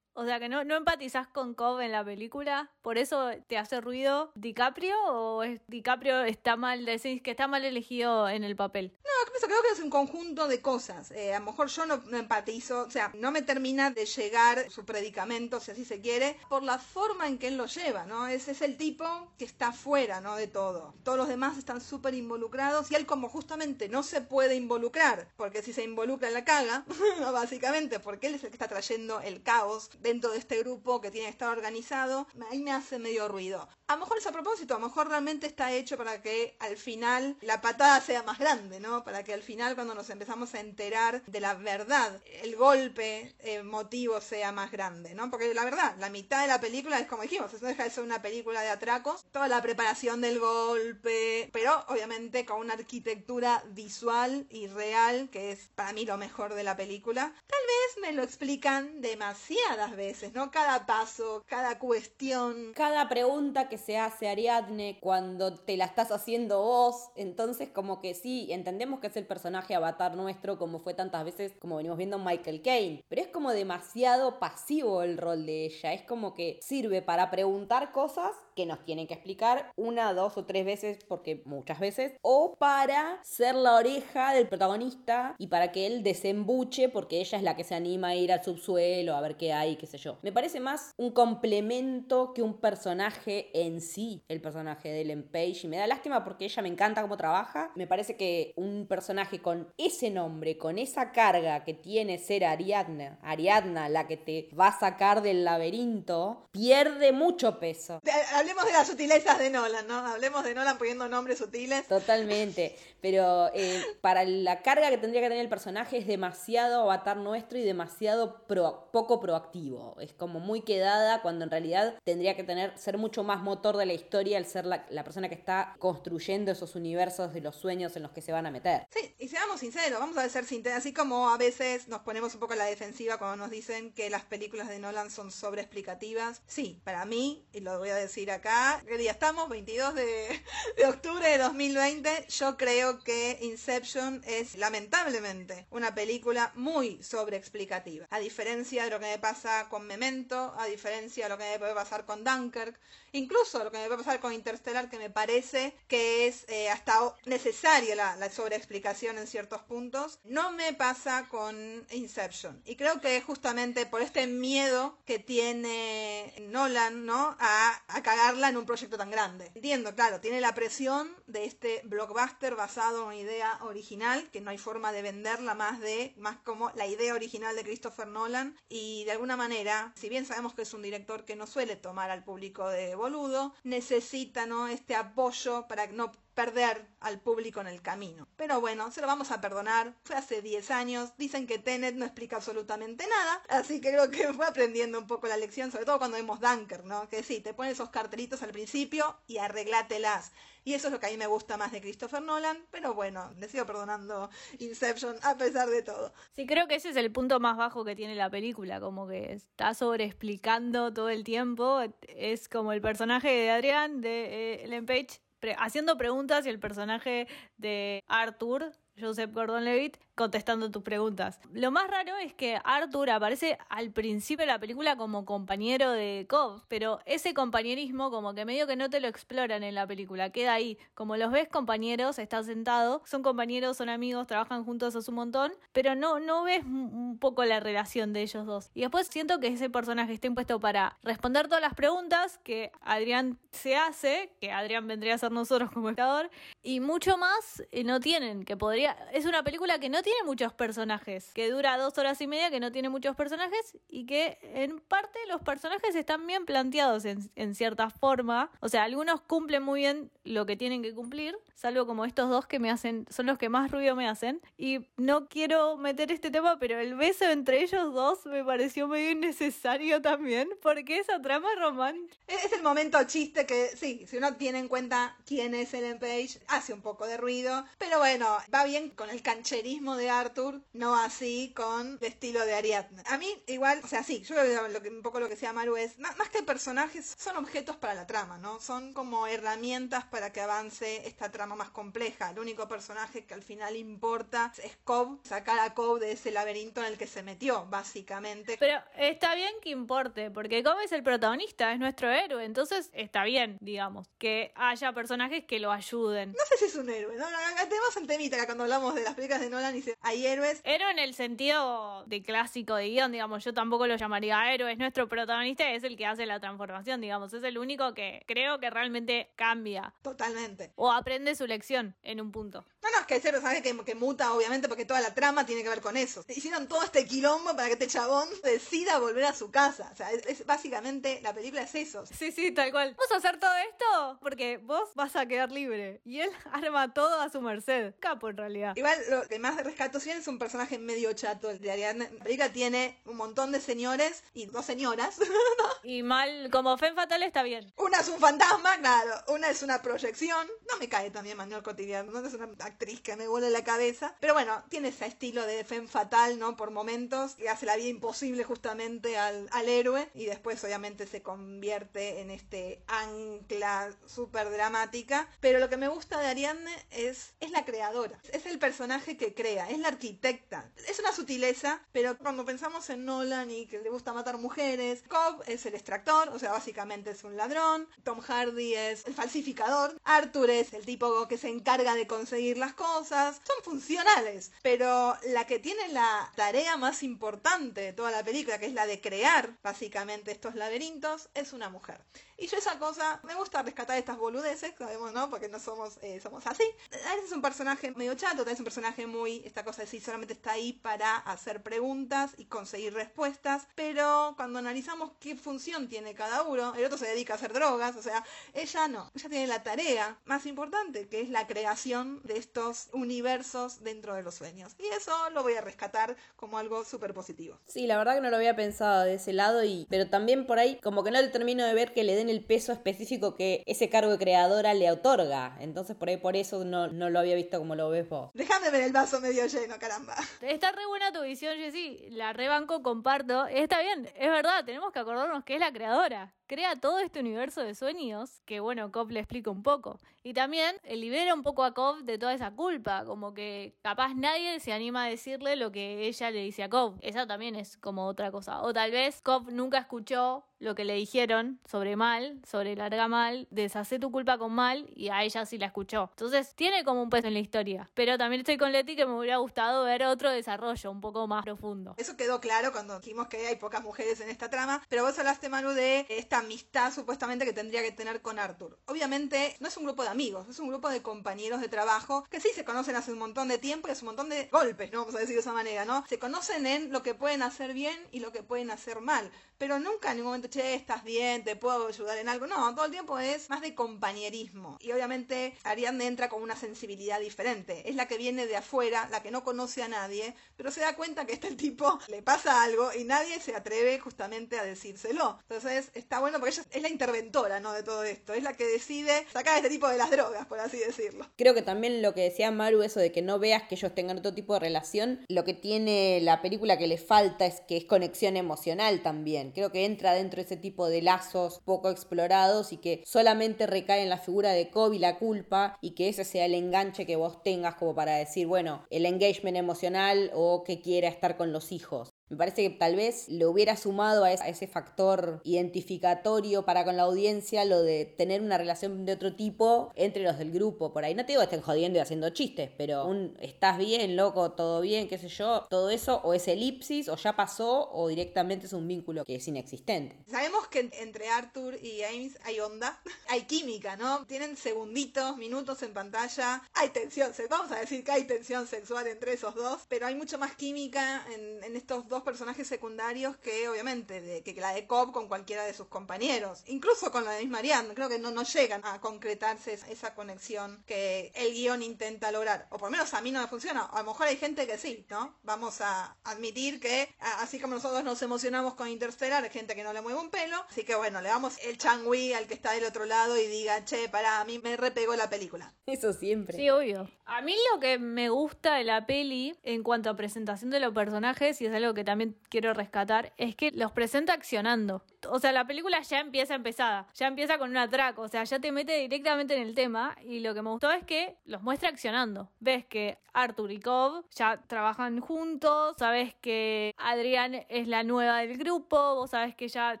[0.20, 3.80] O sea, que no, no empatizás con Cobb en la película, por eso te hace
[3.80, 8.92] ruido DiCaprio o es, DiCaprio está mal, decís que está mal elegido en el papel.
[9.02, 11.10] No, creo que es un conjunto de cosas.
[11.12, 14.84] Eh, a lo mejor yo no, empatizo, o sea, no me termina de llegar su
[14.84, 18.28] predicamento, si así se quiere, por la forma en que él lo lleva, ¿no?
[18.28, 20.36] Ese es el tipo que está fuera, ¿no?
[20.36, 20.94] De todo.
[21.02, 25.62] Todos los demás están súper involucrados y él como justamente no se puede involucrar, porque
[25.62, 26.84] si se involucra la caga,
[27.32, 31.00] básicamente, porque él es el que está trayendo el caos de dentro de este grupo
[31.00, 33.68] que tiene que estar organizado, ahí me hace medio ruido.
[33.86, 36.76] A lo mejor es a propósito, a lo mejor realmente está hecho para que al
[36.76, 39.04] final la patada sea más grande, ¿no?
[39.04, 44.20] Para que al final cuando nos empezamos a enterar de la verdad, el golpe emotivo
[44.20, 45.30] sea más grande, ¿no?
[45.30, 48.04] Porque la verdad, la mitad de la película es como dijimos, eso deja de ser
[48.04, 54.46] una película de atracos, toda la preparación del golpe, pero obviamente con una arquitectura visual
[54.50, 57.32] y real que es para mí lo mejor de la película.
[57.46, 60.50] Tal vez me lo explican demasiadas veces, ¿no?
[60.50, 62.72] Cada paso, cada cuestión.
[62.74, 68.14] Cada pregunta que se hace Ariadne cuando te la estás haciendo vos, entonces como que
[68.14, 72.18] sí, entendemos que es el personaje avatar nuestro como fue tantas veces como venimos viendo
[72.18, 77.02] Michael Caine, pero es como demasiado pasivo el rol de ella, es como que sirve
[77.02, 81.80] para preguntar cosas que nos tienen que explicar una, dos o tres veces, porque muchas
[81.80, 87.38] veces, o para ser la oreja del protagonista y para que él desembuche porque ella
[87.38, 89.98] es la que se anima a ir al subsuelo a ver qué hay, qué sé
[89.98, 90.18] yo.
[90.22, 95.60] Me parece más un complemento que un personaje en sí, el personaje de Ellen Page,
[95.64, 99.40] y me da lástima porque ella me encanta cómo trabaja, me parece que un personaje
[99.40, 104.68] con ese nombre, con esa carga que tiene ser Ariadna, Ariadna, la que te va
[104.68, 108.00] a sacar del laberinto, pierde mucho peso
[108.34, 109.98] hablemos de las sutilezas de Nolan, ¿no?
[110.06, 111.86] Hablemos de Nolan poniendo nombres sutiles.
[111.86, 112.76] Totalmente.
[113.00, 117.58] Pero eh, para la carga que tendría que tener el personaje es demasiado avatar nuestro
[117.58, 119.69] y demasiado poco proactivo.
[120.00, 123.86] Es como muy quedada cuando en realidad tendría que tener, ser mucho más motor de
[123.86, 128.02] la historia al ser la, persona que está construyendo esos universos de los sueños en
[128.02, 128.86] los que se van a meter.
[128.90, 132.40] Sí, y seamos sinceros, vamos a ser sinceros, así como a veces nos ponemos un
[132.40, 136.42] poco a la defensiva cuando nos dicen que las películas de Nolan son sobreexplicativas.
[136.46, 139.48] Sí, para mí, y lo voy a decir acá, ¿qué día estamos?
[139.48, 140.42] 22 de,
[140.76, 148.06] de octubre de 2020, yo creo que Inception es lamentablemente una película muy sobreexplicativa.
[148.10, 151.58] A diferencia de lo que me pasa con Memento, a diferencia de lo que me
[151.58, 152.78] puede pasar con Dunkirk,
[153.12, 157.14] incluso lo que me puede pasar con Interstellar, que me parece que es eh, hasta
[157.24, 162.62] necesaria la, la sobreexplicación en ciertos puntos, no me pasa con Inception.
[162.64, 167.36] Y creo que justamente por este miedo que tiene Nolan, ¿no?
[167.38, 169.50] A, a cagarla en un proyecto tan grande.
[169.54, 174.58] Entiendo, claro, tiene la presión de este blockbuster basado una idea original, que no hay
[174.58, 178.56] forma de venderla más de, más como la idea original de Christopher Nolan.
[178.68, 182.10] Y de alguna manera, si bien sabemos que es un director que no suele tomar
[182.10, 184.68] al público de boludo, necesita ¿no?
[184.68, 188.26] este apoyo para no perder al público en el camino.
[188.36, 189.94] Pero bueno, se lo vamos a perdonar.
[190.04, 191.10] Fue hace 10 años.
[191.18, 193.42] Dicen que Tenet no explica absolutamente nada.
[193.50, 196.84] Así que creo que fue aprendiendo un poco la lección, sobre todo cuando vemos Dunker,
[196.84, 197.08] ¿no?
[197.10, 200.32] Que sí, te pones esos cartelitos al principio y arreglátelas.
[200.64, 202.66] Y eso es lo que a mí me gusta más de Christopher Nolan.
[202.70, 206.12] Pero bueno, le sigo perdonando Inception a pesar de todo.
[206.32, 208.80] Sí, creo que ese es el punto más bajo que tiene la película.
[208.80, 211.80] Como que está sobreexplicando todo el tiempo.
[212.08, 215.20] Es como el personaje de Adrián, de eh, Page
[215.58, 217.26] haciendo preguntas y el personaje
[217.56, 221.40] de Arthur, Joseph Gordon-Levitt, contestando tus preguntas.
[221.54, 226.26] Lo más raro es que Arthur aparece al principio de la película como compañero de
[226.28, 230.28] Cobb, pero ese compañerismo como que medio que no te lo exploran en la película,
[230.28, 230.76] queda ahí.
[230.92, 235.52] Como los ves compañeros, estás sentado, son compañeros, son amigos, trabajan juntos hace un montón,
[235.72, 238.70] pero no, no ves un poco la relación de ellos dos.
[238.74, 243.38] Y después siento que ese personaje está impuesto para responder todas las preguntas que Adrián
[243.52, 246.28] se hace, que Adrián vendría a ser nosotros como espectador,
[246.62, 248.92] y mucho más eh, no tienen, que podría...
[249.14, 252.50] Es una película que no tiene tiene muchos personajes, que dura dos horas y media,
[252.50, 257.30] que no tiene muchos personajes y que en parte los personajes están bien planteados en,
[257.36, 258.50] en cierta forma.
[258.58, 262.48] O sea, algunos cumplen muy bien lo que tienen que cumplir, salvo como estos dos
[262.48, 264.40] que me hacen, son los que más ruido me hacen.
[264.58, 269.12] Y no quiero meter este tema, pero el beso entre ellos dos me pareció medio
[269.12, 272.16] innecesario también, porque esa trama romántica.
[272.26, 276.40] Es el momento chiste que, sí, si uno tiene en cuenta quién es Ellen Page,
[276.48, 280.96] hace un poco de ruido, pero bueno, va bien con el cancherismo de Arthur, no
[280.96, 283.02] así con el estilo de Ariadne.
[283.06, 285.34] A mí, igual, o sea, sí, yo creo que, lo que un poco lo que
[285.34, 288.60] decía Maru es, más, que personajes, son objetos para la trama, ¿no?
[288.60, 292.30] Son como herramientas para que avance esta trama más compleja.
[292.30, 296.80] El único personaje que al final importa es Cobb, sacar a Cobb de ese laberinto
[296.80, 298.56] en el que se metió, básicamente.
[298.58, 303.24] Pero está bien que importe, porque Cobb es el protagonista, es nuestro héroe, entonces está
[303.24, 306.32] bien, digamos, que haya personajes que lo ayuden.
[306.32, 307.26] No sé si es un héroe, ¿no?
[307.68, 310.60] Tenemos en temita cuando hablamos de las películas de Nolan y dice, hay héroes.
[310.64, 314.78] Héroe en el sentido de clásico de guion, digamos, yo tampoco lo llamaría héroe, es
[314.78, 318.70] nuestro protagonista, es el que hace la transformación, digamos, es el único que creo que
[318.70, 319.94] realmente cambia.
[320.02, 320.72] Totalmente.
[320.76, 322.64] O aprende su lección en un punto.
[322.82, 325.62] No, no, es que ese personaje que, que muta, obviamente, porque toda la trama tiene
[325.62, 326.24] que ver con eso.
[326.28, 329.90] Hicieron todo este quilombo para que este chabón decida volver a su casa.
[329.92, 332.04] O sea, es, es básicamente, la película es eso.
[332.06, 332.94] Sí, sí, tal cual.
[332.96, 336.00] Vamos a hacer todo esto porque vos vas a quedar libre.
[336.04, 337.94] Y él arma todo a su merced.
[338.00, 338.76] Capo, en realidad.
[338.76, 342.10] Igual lo que más rescato sí es un personaje medio chato el de Ariadne.
[342.18, 345.16] La película tiene un montón de señores y dos señoras.
[345.82, 347.72] Y mal, como Fen Fatal está bien.
[347.78, 349.12] Una es un fantasma, claro.
[349.28, 350.46] Una es una proyección.
[350.70, 352.12] No me cae también Manuel Cotidiano.
[352.12, 354.14] No es una actriz que me vuele la cabeza.
[354.20, 356.54] Pero bueno, tiene ese estilo de Femme Fatal, ¿no?
[356.54, 357.34] Por momentos.
[357.38, 360.10] Y hace la vida imposible justamente al, al héroe.
[360.12, 365.30] Y después obviamente se convierte en este ancla súper dramática.
[365.40, 368.20] Pero lo que me gusta de Ariadne es, es la creadora.
[368.34, 369.59] Es el personaje que crea.
[369.68, 370.70] Es la arquitecta.
[370.88, 371.82] Es una sutileza.
[371.92, 375.02] Pero cuando pensamos en Nolan y que le gusta matar mujeres.
[375.08, 376.28] Cobb es el extractor.
[376.30, 377.88] O sea, básicamente es un ladrón.
[378.04, 379.96] Tom Hardy es el falsificador.
[380.04, 383.40] Arthur es el tipo que se encarga de conseguir las cosas.
[383.44, 384.52] Son funcionales.
[384.62, 388.86] Pero la que tiene la tarea más importante de toda la película, que es la
[388.86, 392.00] de crear básicamente estos laberintos, es una mujer.
[392.40, 395.28] Y yo esa cosa, me gusta rescatar estas boludeces, sabemos, ¿no?
[395.28, 396.64] Porque no somos, eh, somos así.
[396.90, 399.88] A veces es un personaje medio chato, veces es un personaje muy, esta cosa de
[399.88, 405.86] sí, solamente está ahí para hacer preguntas y conseguir respuestas, pero cuando analizamos qué función
[405.86, 408.24] tiene cada uno, el otro se dedica a hacer drogas, o sea,
[408.54, 413.82] ella no, ella tiene la tarea más importante, que es la creación de estos universos
[413.82, 414.76] dentro de los sueños.
[414.78, 417.58] Y eso lo voy a rescatar como algo súper positivo.
[417.66, 420.58] Sí, la verdad que no lo había pensado de ese lado, y pero también por
[420.58, 423.62] ahí como que no le termino de ver que le den el peso específico que
[423.66, 425.56] ese cargo de creadora le otorga.
[425.60, 428.30] Entonces por ahí por eso no, no lo había visto como lo ves vos.
[428.34, 430.14] Déjame ver el vaso medio lleno, caramba.
[430.40, 432.08] Está re buena tu visión, Jessy.
[432.10, 433.46] La rebanco, comparto.
[433.46, 436.32] Está bien, es verdad, tenemos que acordarnos que es la creadora.
[436.46, 440.00] Crea todo este universo de sueños que, bueno, Cobb le explica un poco.
[440.24, 444.14] Y también eh, libera un poco a Cobb de toda esa culpa, como que capaz
[444.14, 446.98] nadie se anima a decirle lo que ella le dice a Cobb.
[447.02, 448.62] Esa también es como otra cosa.
[448.62, 453.48] O tal vez Cobb nunca escuchó lo que le dijeron sobre mal, sobre larga mal,
[453.50, 456.08] deshace tu culpa con mal y a ella sí la escuchó.
[456.10, 457.90] Entonces tiene como un peso en la historia.
[457.94, 461.42] Pero también estoy con Leti que me hubiera gustado ver otro desarrollo un poco más
[461.44, 461.94] profundo.
[461.96, 465.48] Eso quedó claro cuando dijimos que hay pocas mujeres en esta trama, pero vos hablaste,
[465.48, 468.78] Manu, de esta amistad supuestamente que tendría que tener con Arthur.
[468.86, 472.40] Obviamente no es un grupo de amigos, es un grupo de compañeros de trabajo que
[472.40, 475.00] sí se conocen hace un montón de tiempo y hace un montón de golpes, ¿no?
[475.00, 476.04] Vamos a decir de esa manera, ¿no?
[476.06, 479.78] Se conocen en lo que pueden hacer bien y lo que pueden hacer mal, pero
[479.78, 482.46] nunca en ningún momento, che, estás bien, te puedo ayudar en algo.
[482.46, 484.76] No, todo el tiempo es más de compañerismo.
[484.80, 487.88] Y obviamente Ariadne entra con una sensibilidad diferente.
[487.88, 490.96] Es la que viene de afuera, la que no conoce a nadie, pero se da
[490.96, 495.38] cuenta que este tipo le pasa algo y nadie se atreve justamente a decírselo.
[495.42, 497.72] Entonces está bueno porque ella es la interventora, ¿no?
[497.72, 498.34] De todo esto.
[498.34, 501.26] Es la que decide sacar a este tipo de las drogas, por así decirlo.
[501.36, 504.18] Creo que también lo que decía Maru, eso de que no veas que ellos tengan
[504.18, 507.84] otro tipo de relación, lo que tiene la película que le falta es que es
[507.84, 509.52] conexión emocional también.
[509.52, 514.08] Creo que entra dentro ese tipo de lazos poco explorados y que solamente recae en
[514.08, 517.74] la figura de y la culpa y que ese sea el enganche que vos tengas
[517.74, 522.10] como para decir, bueno, el engagement emocional o que quiera estar con los hijos.
[522.30, 527.02] Me parece que tal vez le hubiera sumado a ese factor identificatorio para con la
[527.02, 530.92] audiencia lo de tener una relación de otro tipo entre los del grupo.
[530.92, 534.14] Por ahí no te digo que estén jodiendo y haciendo chistes, pero un estás bien,
[534.14, 538.06] loco, todo bien, qué sé yo, todo eso o es elipsis o ya pasó o
[538.06, 540.16] directamente es un vínculo que es inexistente.
[540.30, 544.24] Sabemos que entre Arthur y Ames hay onda, hay química, ¿no?
[544.26, 549.32] Tienen segunditos, minutos en pantalla, hay tensión, vamos a decir que hay tensión sexual entre
[549.32, 554.20] esos dos, pero hay mucho más química en, en estos dos personajes secundarios que obviamente
[554.20, 557.50] de, que la de Cobb con cualquiera de sus compañeros, incluso con la de Miss
[557.50, 562.32] Marianne, creo que no, no llegan a concretarse esa, esa conexión que el guion intenta
[562.32, 564.66] lograr, o por lo menos a mí no me funciona, a lo mejor hay gente
[564.66, 565.38] que sí, ¿no?
[565.42, 569.84] Vamos a admitir que a- así como nosotros nos emocionamos con Interstellar, hay gente que
[569.84, 572.72] no le mueve un pelo, así que bueno, le damos el changui al que está
[572.72, 575.72] del otro lado y diga, che, pará, a mí me repegó la película.
[575.86, 576.56] Eso siempre.
[576.56, 577.10] Sí, obvio.
[577.26, 580.92] A mí lo que me gusta de la peli en cuanto a presentación de los
[580.92, 585.04] personajes, y es algo que también quiero rescatar, es que los presenta accionando.
[585.28, 588.58] O sea, la película ya empieza empezada, ya empieza con un atraco, o sea, ya
[588.58, 591.88] te mete directamente en el tema, y lo que me gustó es que los muestra
[591.88, 592.50] accionando.
[592.58, 598.58] Ves que Arthur y Cobb ya trabajan juntos, sabes que Adrián es la nueva del
[598.58, 600.00] grupo, vos sabes que ya,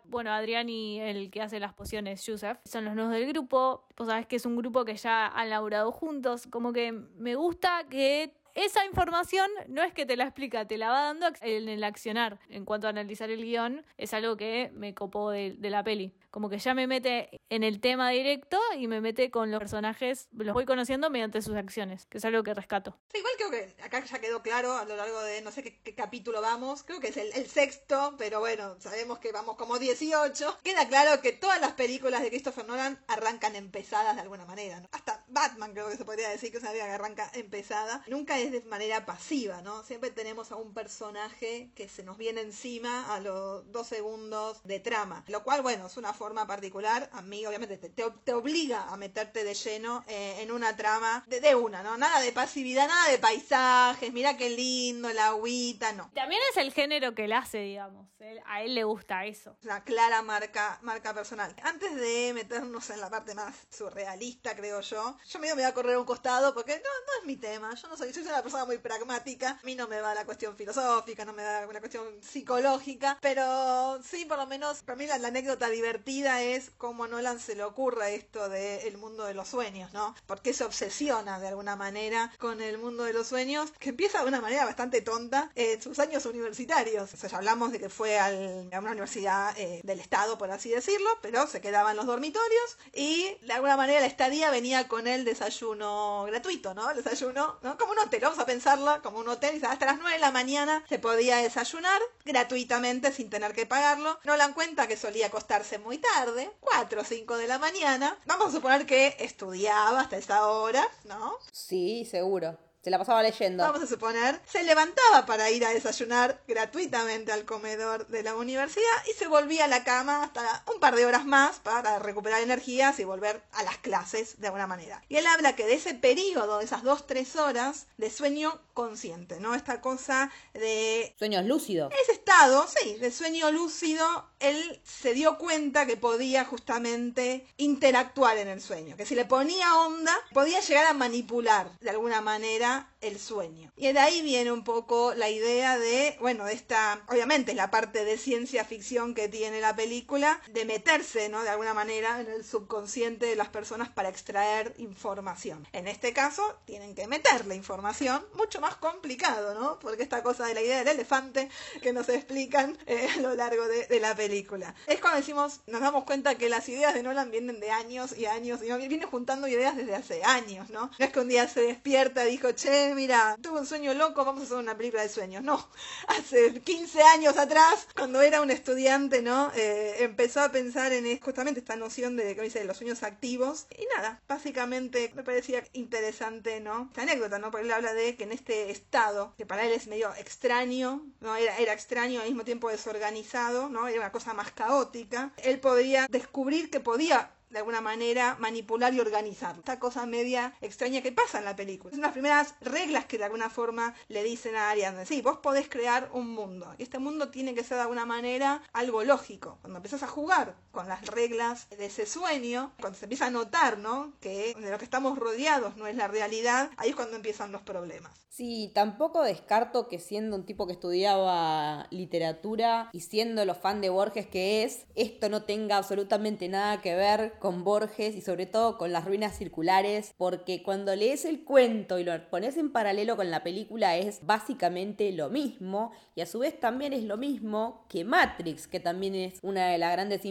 [0.06, 4.08] bueno, Adrián y el que hace las pociones, Joseph, son los nuevos del grupo, vos
[4.08, 8.34] sabes que es un grupo que ya han laburado juntos, como que me gusta que
[8.54, 12.38] esa información no es que te la explica, te la va dando en el accionar.
[12.48, 16.12] En cuanto a analizar el guion, es algo que me copó de, la peli.
[16.30, 20.28] Como que ya me mete en el tema directo y me mete con los personajes,
[20.32, 22.96] los voy conociendo mediante sus acciones, que es algo que rescato.
[23.14, 26.40] igual creo que acá ya quedó claro a lo largo de no sé qué, capítulo
[26.40, 30.58] vamos, creo que es el, sexto, pero bueno, sabemos que vamos como 18.
[30.62, 34.82] Queda claro que todas las películas de Christopher Nolan arrancan empezadas de alguna manera.
[34.92, 38.02] Hasta Batman creo que se podría decir que es una vida que arranca empezada.
[38.06, 39.82] Nunca es de manera pasiva, ¿no?
[39.82, 44.80] Siempre tenemos a un personaje que se nos viene encima a los dos segundos de
[44.80, 48.96] trama, lo cual, bueno, es una forma particular, a mí obviamente te, te, obliga a
[48.96, 51.96] meterte de lleno eh, en una trama de, una, ¿no?
[51.96, 56.10] Nada de pasividad, nada de paisajes, mira qué lindo, la agüita, no.
[56.14, 58.08] También es el género que él hace, digamos,
[58.46, 59.56] a él le gusta eso.
[59.64, 61.54] Una clara marca, marca personal.
[61.62, 65.74] Antes de meternos en la parte más surrealista, creo yo, yo medio me voy a
[65.74, 68.78] correr un costado porque no, no es mi tema, yo no soy, una persona muy
[68.78, 73.18] pragmática, a mí no me va la cuestión filosófica, no me da una cuestión psicológica,
[73.20, 77.54] pero sí, por lo menos, para mí la anécdota divertida es cómo a Nolan se
[77.54, 80.14] le ocurra esto del mundo de los sueños, ¿no?
[80.26, 84.28] Porque se obsesiona de alguna manera con el mundo de los sueños, que empieza de
[84.28, 87.12] una manera bastante tonta en sus años universitarios.
[87.12, 88.28] O sea, ya hablamos de que fue a
[88.78, 93.36] una universidad eh, del Estado, por así decirlo, pero se quedaba en los dormitorios y
[93.42, 96.90] de alguna manera la estadía venía con el desayuno gratuito, ¿no?
[96.90, 97.76] El desayuno, ¿no?
[97.76, 100.84] Como un hotel, vamos a pensarlo como un hotel, hasta las 9 de la mañana
[100.88, 104.18] se podía desayunar gratuitamente sin tener que pagarlo.
[104.24, 108.16] Nolan cuenta que solía acostarse muy tarde, 4 o 5 de la mañana.
[108.26, 111.36] Vamos a suponer que estudiaba hasta esa hora, ¿no?
[111.52, 112.69] Sí, seguro.
[112.82, 113.62] Se la pasaba leyendo.
[113.62, 118.86] Vamos a suponer, se levantaba para ir a desayunar gratuitamente al comedor de la universidad
[119.10, 122.98] y se volvía a la cama hasta un par de horas más para recuperar energías
[122.98, 125.02] y volver a las clases de alguna manera.
[125.10, 129.40] Y él habla que de ese periodo, de esas dos, tres horas de sueño consciente,
[129.40, 129.54] ¿no?
[129.54, 131.14] Esta cosa de...
[131.18, 131.92] Sueños lúcidos.
[132.02, 138.48] Ese estado, sí, de sueño lúcido, él se dio cuenta que podía justamente interactuar en
[138.48, 142.69] el sueño, que si le ponía onda, podía llegar a manipular de alguna manera
[143.00, 143.72] el sueño.
[143.76, 148.18] Y de ahí viene un poco la idea de, bueno, esta, obviamente la parte de
[148.18, 151.42] ciencia ficción que tiene la película, de meterse, ¿no?
[151.42, 155.66] De alguna manera en el subconsciente de las personas para extraer información.
[155.72, 159.78] En este caso, tienen que meter la información, mucho más complicado, ¿no?
[159.78, 161.48] Porque esta cosa de la idea del elefante
[161.80, 164.74] que nos explican eh, a lo largo de, de, la película.
[164.86, 168.26] Es cuando decimos, nos damos cuenta que las ideas de Nolan vienen de años y
[168.26, 170.90] años, y viene juntando ideas desde hace años, ¿no?
[170.98, 174.42] No es que un día se despierta, dijo, che, mira, tuve un sueño loco, vamos
[174.42, 175.42] a hacer una película de sueños.
[175.42, 175.66] No,
[176.08, 179.50] hace 15 años atrás, cuando era un estudiante, ¿no?
[179.54, 183.66] Eh, empezó a pensar en justamente esta noción de, los sueños activos.
[183.78, 186.88] Y nada, básicamente me parecía interesante, ¿no?
[186.90, 187.50] Esta anécdota, ¿no?
[187.50, 191.36] Porque él habla de que en este estado, que para él es medio extraño, ¿no?
[191.36, 193.88] Era, era extraño al mismo tiempo desorganizado, ¿no?
[193.88, 195.32] Era una cosa más caótica.
[195.38, 199.56] Él podría descubrir que podía de alguna manera manipular y organizar.
[199.58, 201.92] Esta cosa media extraña que pasa en la película.
[201.92, 205.06] Son las primeras reglas que de alguna forma le dicen a Ariadne.
[205.06, 206.74] Sí, vos podés crear un mundo.
[206.78, 209.58] Y este mundo tiene que ser de alguna manera algo lógico.
[209.60, 213.78] Cuando empezás a jugar con las reglas de ese sueño, cuando se empieza a notar,
[213.78, 214.12] ¿no?
[214.20, 217.62] Que de lo que estamos rodeados no es la realidad, ahí es cuando empiezan los
[217.62, 218.12] problemas.
[218.28, 223.90] Sí, tampoco descarto que siendo un tipo que estudiaba literatura y siendo lo fan de
[223.90, 228.78] Borges que es, esto no tenga absolutamente nada que ver con Borges y sobre todo
[228.78, 233.30] con las ruinas circulares, porque cuando lees el cuento y lo pones en paralelo con
[233.30, 238.04] la película es básicamente lo mismo y a su vez también es lo mismo que
[238.04, 240.24] Matrix, que también es una de las grandes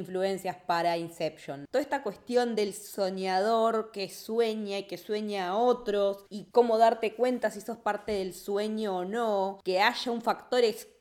[0.65, 1.65] para Inception.
[1.71, 7.15] Toda esta cuestión del soñador que sueña y que sueña a otros y cómo darte
[7.15, 10.98] cuenta si sos parte del sueño o no, que haya un factor externo,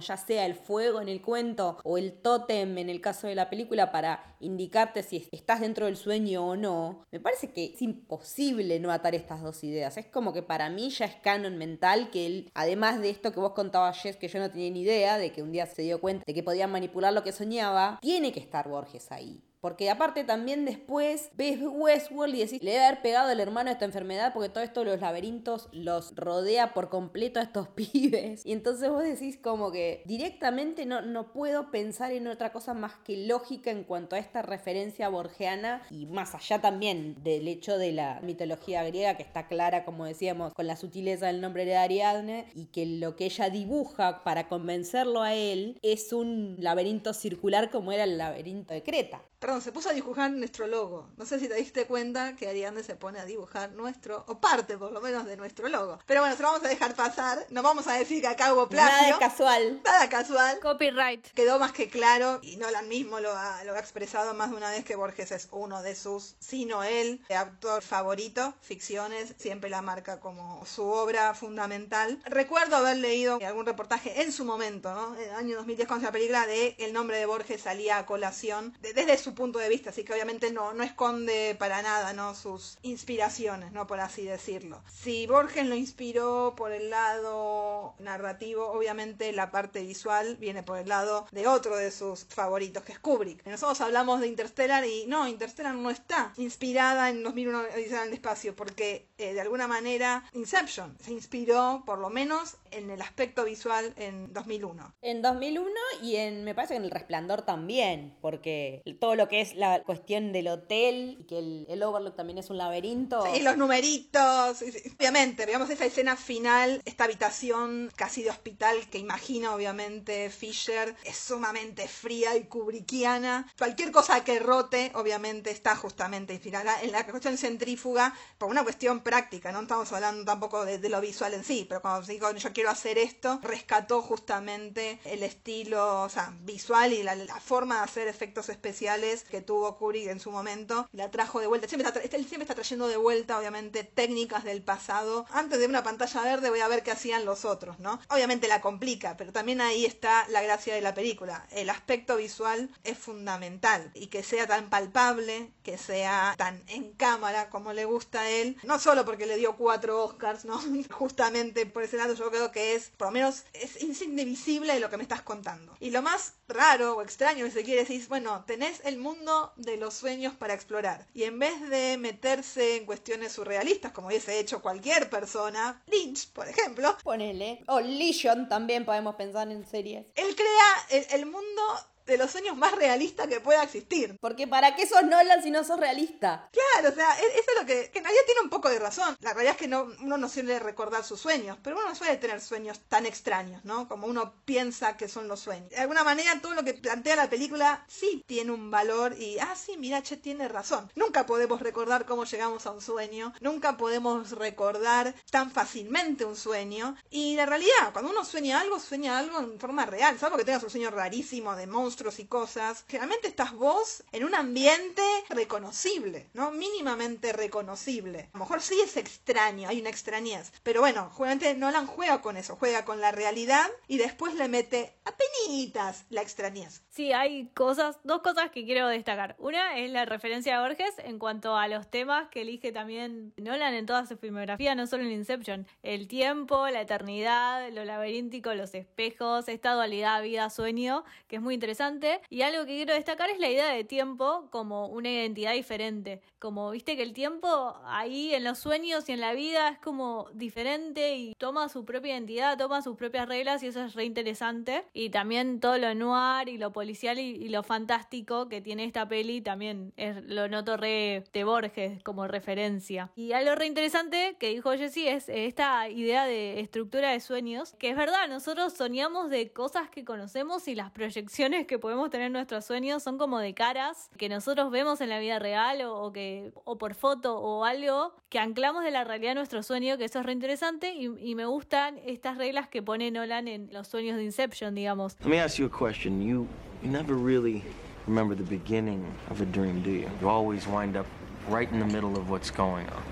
[0.00, 3.50] ya sea el fuego en el cuento o el tótem en el caso de la
[3.50, 8.78] película para indicarte si estás dentro del sueño o no, me parece que es imposible
[8.78, 9.96] no atar estas dos ideas.
[9.96, 13.40] Es como que para mí ya es canon mental que él, además de esto que
[13.40, 16.00] vos contabas, Jess, que yo no tenía ni idea de que un día se dio
[16.00, 19.42] cuenta de que podía manipular lo que soñaba, tiene que estar Borges ahí.
[19.60, 23.84] Porque aparte también después ves Westworld y decís, le debe haber pegado el hermano esta
[23.84, 28.46] enfermedad porque todo esto los laberintos los rodea por completo a estos pibes.
[28.46, 32.94] Y entonces vos decís como que directamente no, no puedo pensar en otra cosa más
[33.04, 37.92] que lógica en cuanto a esta referencia borgiana y más allá también del hecho de
[37.92, 42.46] la mitología griega que está clara, como decíamos, con la sutileza del nombre de Ariadne
[42.54, 47.92] y que lo que ella dibuja para convencerlo a él es un laberinto circular como
[47.92, 49.22] era el laberinto de Creta.
[49.38, 51.08] Perdón, se puso a dibujar nuestro logo.
[51.16, 54.76] No sé si te diste cuenta que Ariadne se pone a dibujar nuestro, o parte
[54.76, 55.98] por lo menos de nuestro logo.
[56.06, 57.46] Pero bueno, se lo vamos a dejar pasar.
[57.50, 59.16] No vamos a decir que acá hubo plagio.
[59.16, 59.80] Nada casual.
[59.84, 60.58] Nada casual.
[60.60, 61.26] Copyright.
[61.32, 64.70] Quedó más que claro, y Nolan mismo lo ha, lo ha expresado más de una
[64.70, 70.20] vez, que Borges es uno de sus, sino él, autor favorito, ficciones, siempre la marca
[70.20, 72.20] como su obra fundamental.
[72.24, 75.14] Recuerdo haber leído algún reportaje en su momento, ¿no?
[75.16, 78.76] En el año 2010 con esa película de el nombre de Borges salía a colación
[78.80, 82.34] desde su punto de vista, así que obviamente no, no esconde para nada, ¿no?
[82.34, 83.86] Sus inspiraciones, ¿no?
[83.86, 84.82] Por así decirlo.
[84.92, 90.88] Si Borges lo inspiró por el lado narrativo, obviamente la parte visual viene por el
[90.88, 93.44] lado de otro de sus favoritos, que es Kubrick.
[93.46, 98.14] Nosotros hablamos de Interstellar y no, Interstellar no está inspirada en 2001 Odisea en el
[98.14, 103.44] espacio, porque eh, de alguna manera Inception se inspiró, por lo menos, en el aspecto
[103.44, 104.94] visual en 2001.
[105.02, 105.70] En 2001
[106.02, 109.82] y en, me parece que en El Resplandor también, porque todo lo que es la
[109.82, 113.22] cuestión del hotel y que el, el Overlook también es un laberinto.
[113.34, 114.62] Sí, los numeritos,
[114.98, 121.16] obviamente, veamos esa escena final, esta habitación casi de hospital que imagina obviamente Fisher, es
[121.16, 123.52] sumamente fría y kubrickiana.
[123.58, 129.00] Cualquier cosa que rote, obviamente, está justamente inspirada en la cuestión centrífuga por una cuestión
[129.00, 132.52] práctica, no estamos hablando tampoco de, de lo visual en sí, pero cuando digo yo
[132.52, 137.82] quiero hacer esto, rescató justamente el estilo o sea, visual y la, la, forma de
[137.82, 140.88] hacer efectos especiales que tuvo Kubrick en su momento.
[140.92, 141.68] La trajo de vuelta.
[141.68, 145.26] Siempre está, él siempre está trayendo de vuelta, obviamente, técnicas del pasado.
[145.30, 148.00] Antes de una pantalla verde voy a ver qué hacían los otros, ¿no?
[148.10, 151.46] Obviamente la complica, pero también ahí está la gracia de la película.
[151.50, 157.50] El aspecto visual es fundamental y que sea tan palpable, que sea tan en cámara
[157.50, 158.56] como le gusta a él.
[158.62, 160.60] No solo porque le dio cuatro Oscars, ¿no?
[160.90, 164.90] Justamente por ese lado yo creo que es, por lo menos, es indivisible de lo
[164.90, 165.74] que me estás contando.
[165.80, 169.76] Y lo más raro o extraño, si se quiere decir, bueno, tenés el mundo de
[169.76, 171.06] los sueños para explorar.
[171.14, 176.48] Y en vez de meterse en cuestiones surrealistas, como hubiese hecho cualquier persona, Lynch, por
[176.48, 176.96] ejemplo.
[177.02, 177.62] Ponele.
[177.66, 180.06] O Legion también podemos pensar en series.
[180.14, 181.62] Él crea el, el mundo
[182.08, 184.16] de los sueños más realistas que pueda existir.
[184.20, 186.48] Porque ¿para qué sos Nolan si no sos realista?
[186.50, 189.16] Claro, o sea, eso es lo que, que nadie tiene un poco de razón.
[189.20, 192.16] La realidad es que no, uno no suele recordar sus sueños, pero uno no suele
[192.16, 193.88] tener sueños tan extraños, ¿no?
[193.88, 195.68] Como uno piensa que son los sueños.
[195.68, 199.54] De alguna manera, todo lo que plantea la película sí tiene un valor y, ah,
[199.54, 200.90] sí, mira, Che tiene razón.
[200.94, 206.96] Nunca podemos recordar cómo llegamos a un sueño, nunca podemos recordar tan fácilmente un sueño.
[207.10, 210.62] Y la realidad, cuando uno sueña algo, sueña algo en forma real, salvo que tengas
[210.62, 216.52] un sueño rarísimo de monstruos y cosas, generalmente estás vos en un ambiente reconocible, ¿no?
[216.52, 218.30] Mínimamente reconocible.
[218.32, 222.36] A lo mejor sí es extraño, hay una extrañez, pero bueno, justamente Nolan juega con
[222.36, 226.84] eso, juega con la realidad y después le mete apenitas la extrañez.
[226.88, 229.34] Sí, hay cosas, dos cosas que quiero destacar.
[229.38, 233.74] Una es la referencia a Borges en cuanto a los temas que elige también Nolan
[233.74, 235.66] en toda su filmografía, no solo en Inception.
[235.82, 241.87] El tiempo, la eternidad, lo laberíntico, los espejos, esta dualidad vida-sueño, que es muy interesante.
[242.30, 246.20] Y algo que quiero destacar es la idea de tiempo como una identidad diferente.
[246.38, 250.28] Como viste que el tiempo ahí en los sueños y en la vida es como
[250.32, 254.84] diferente y toma su propia identidad, toma sus propias reglas y eso es re interesante.
[254.92, 259.08] Y también todo lo noir y lo policial y, y lo fantástico que tiene esta
[259.08, 263.10] peli también es, lo noto re de Borges como referencia.
[263.16, 267.90] Y algo re interesante que dijo Jessie es esta idea de estructura de sueños, que
[267.90, 272.32] es verdad, nosotros soñamos de cosas que conocemos y las proyecciones que podemos tener en
[272.32, 276.12] nuestros sueños son como de caras que nosotros vemos en la vida real o, o
[276.12, 280.04] que o por foto o algo que anclamos de la realidad a nuestro sueño, que
[280.04, 283.88] eso es re interesante y, y me gustan estas reglas que pone Nolan en los
[283.88, 285.16] sueños de Inception, digamos.
[285.20, 286.22] Let me ask you a question.
[286.22, 286.46] You
[286.82, 287.62] you never really
[288.06, 290.08] remember the beginning of a dream, do you?
[290.20, 291.06] You always wind up
[291.48, 293.02] right in the middle of what's going on.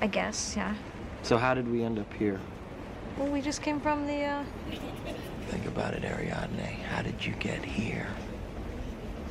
[0.00, 0.74] I guess, yeah.
[1.22, 2.38] So how did we end up here?
[3.18, 4.44] Well, we just came from the, uh...
[5.48, 6.58] Think about it, Ariadne.
[6.90, 8.27] How did you get here?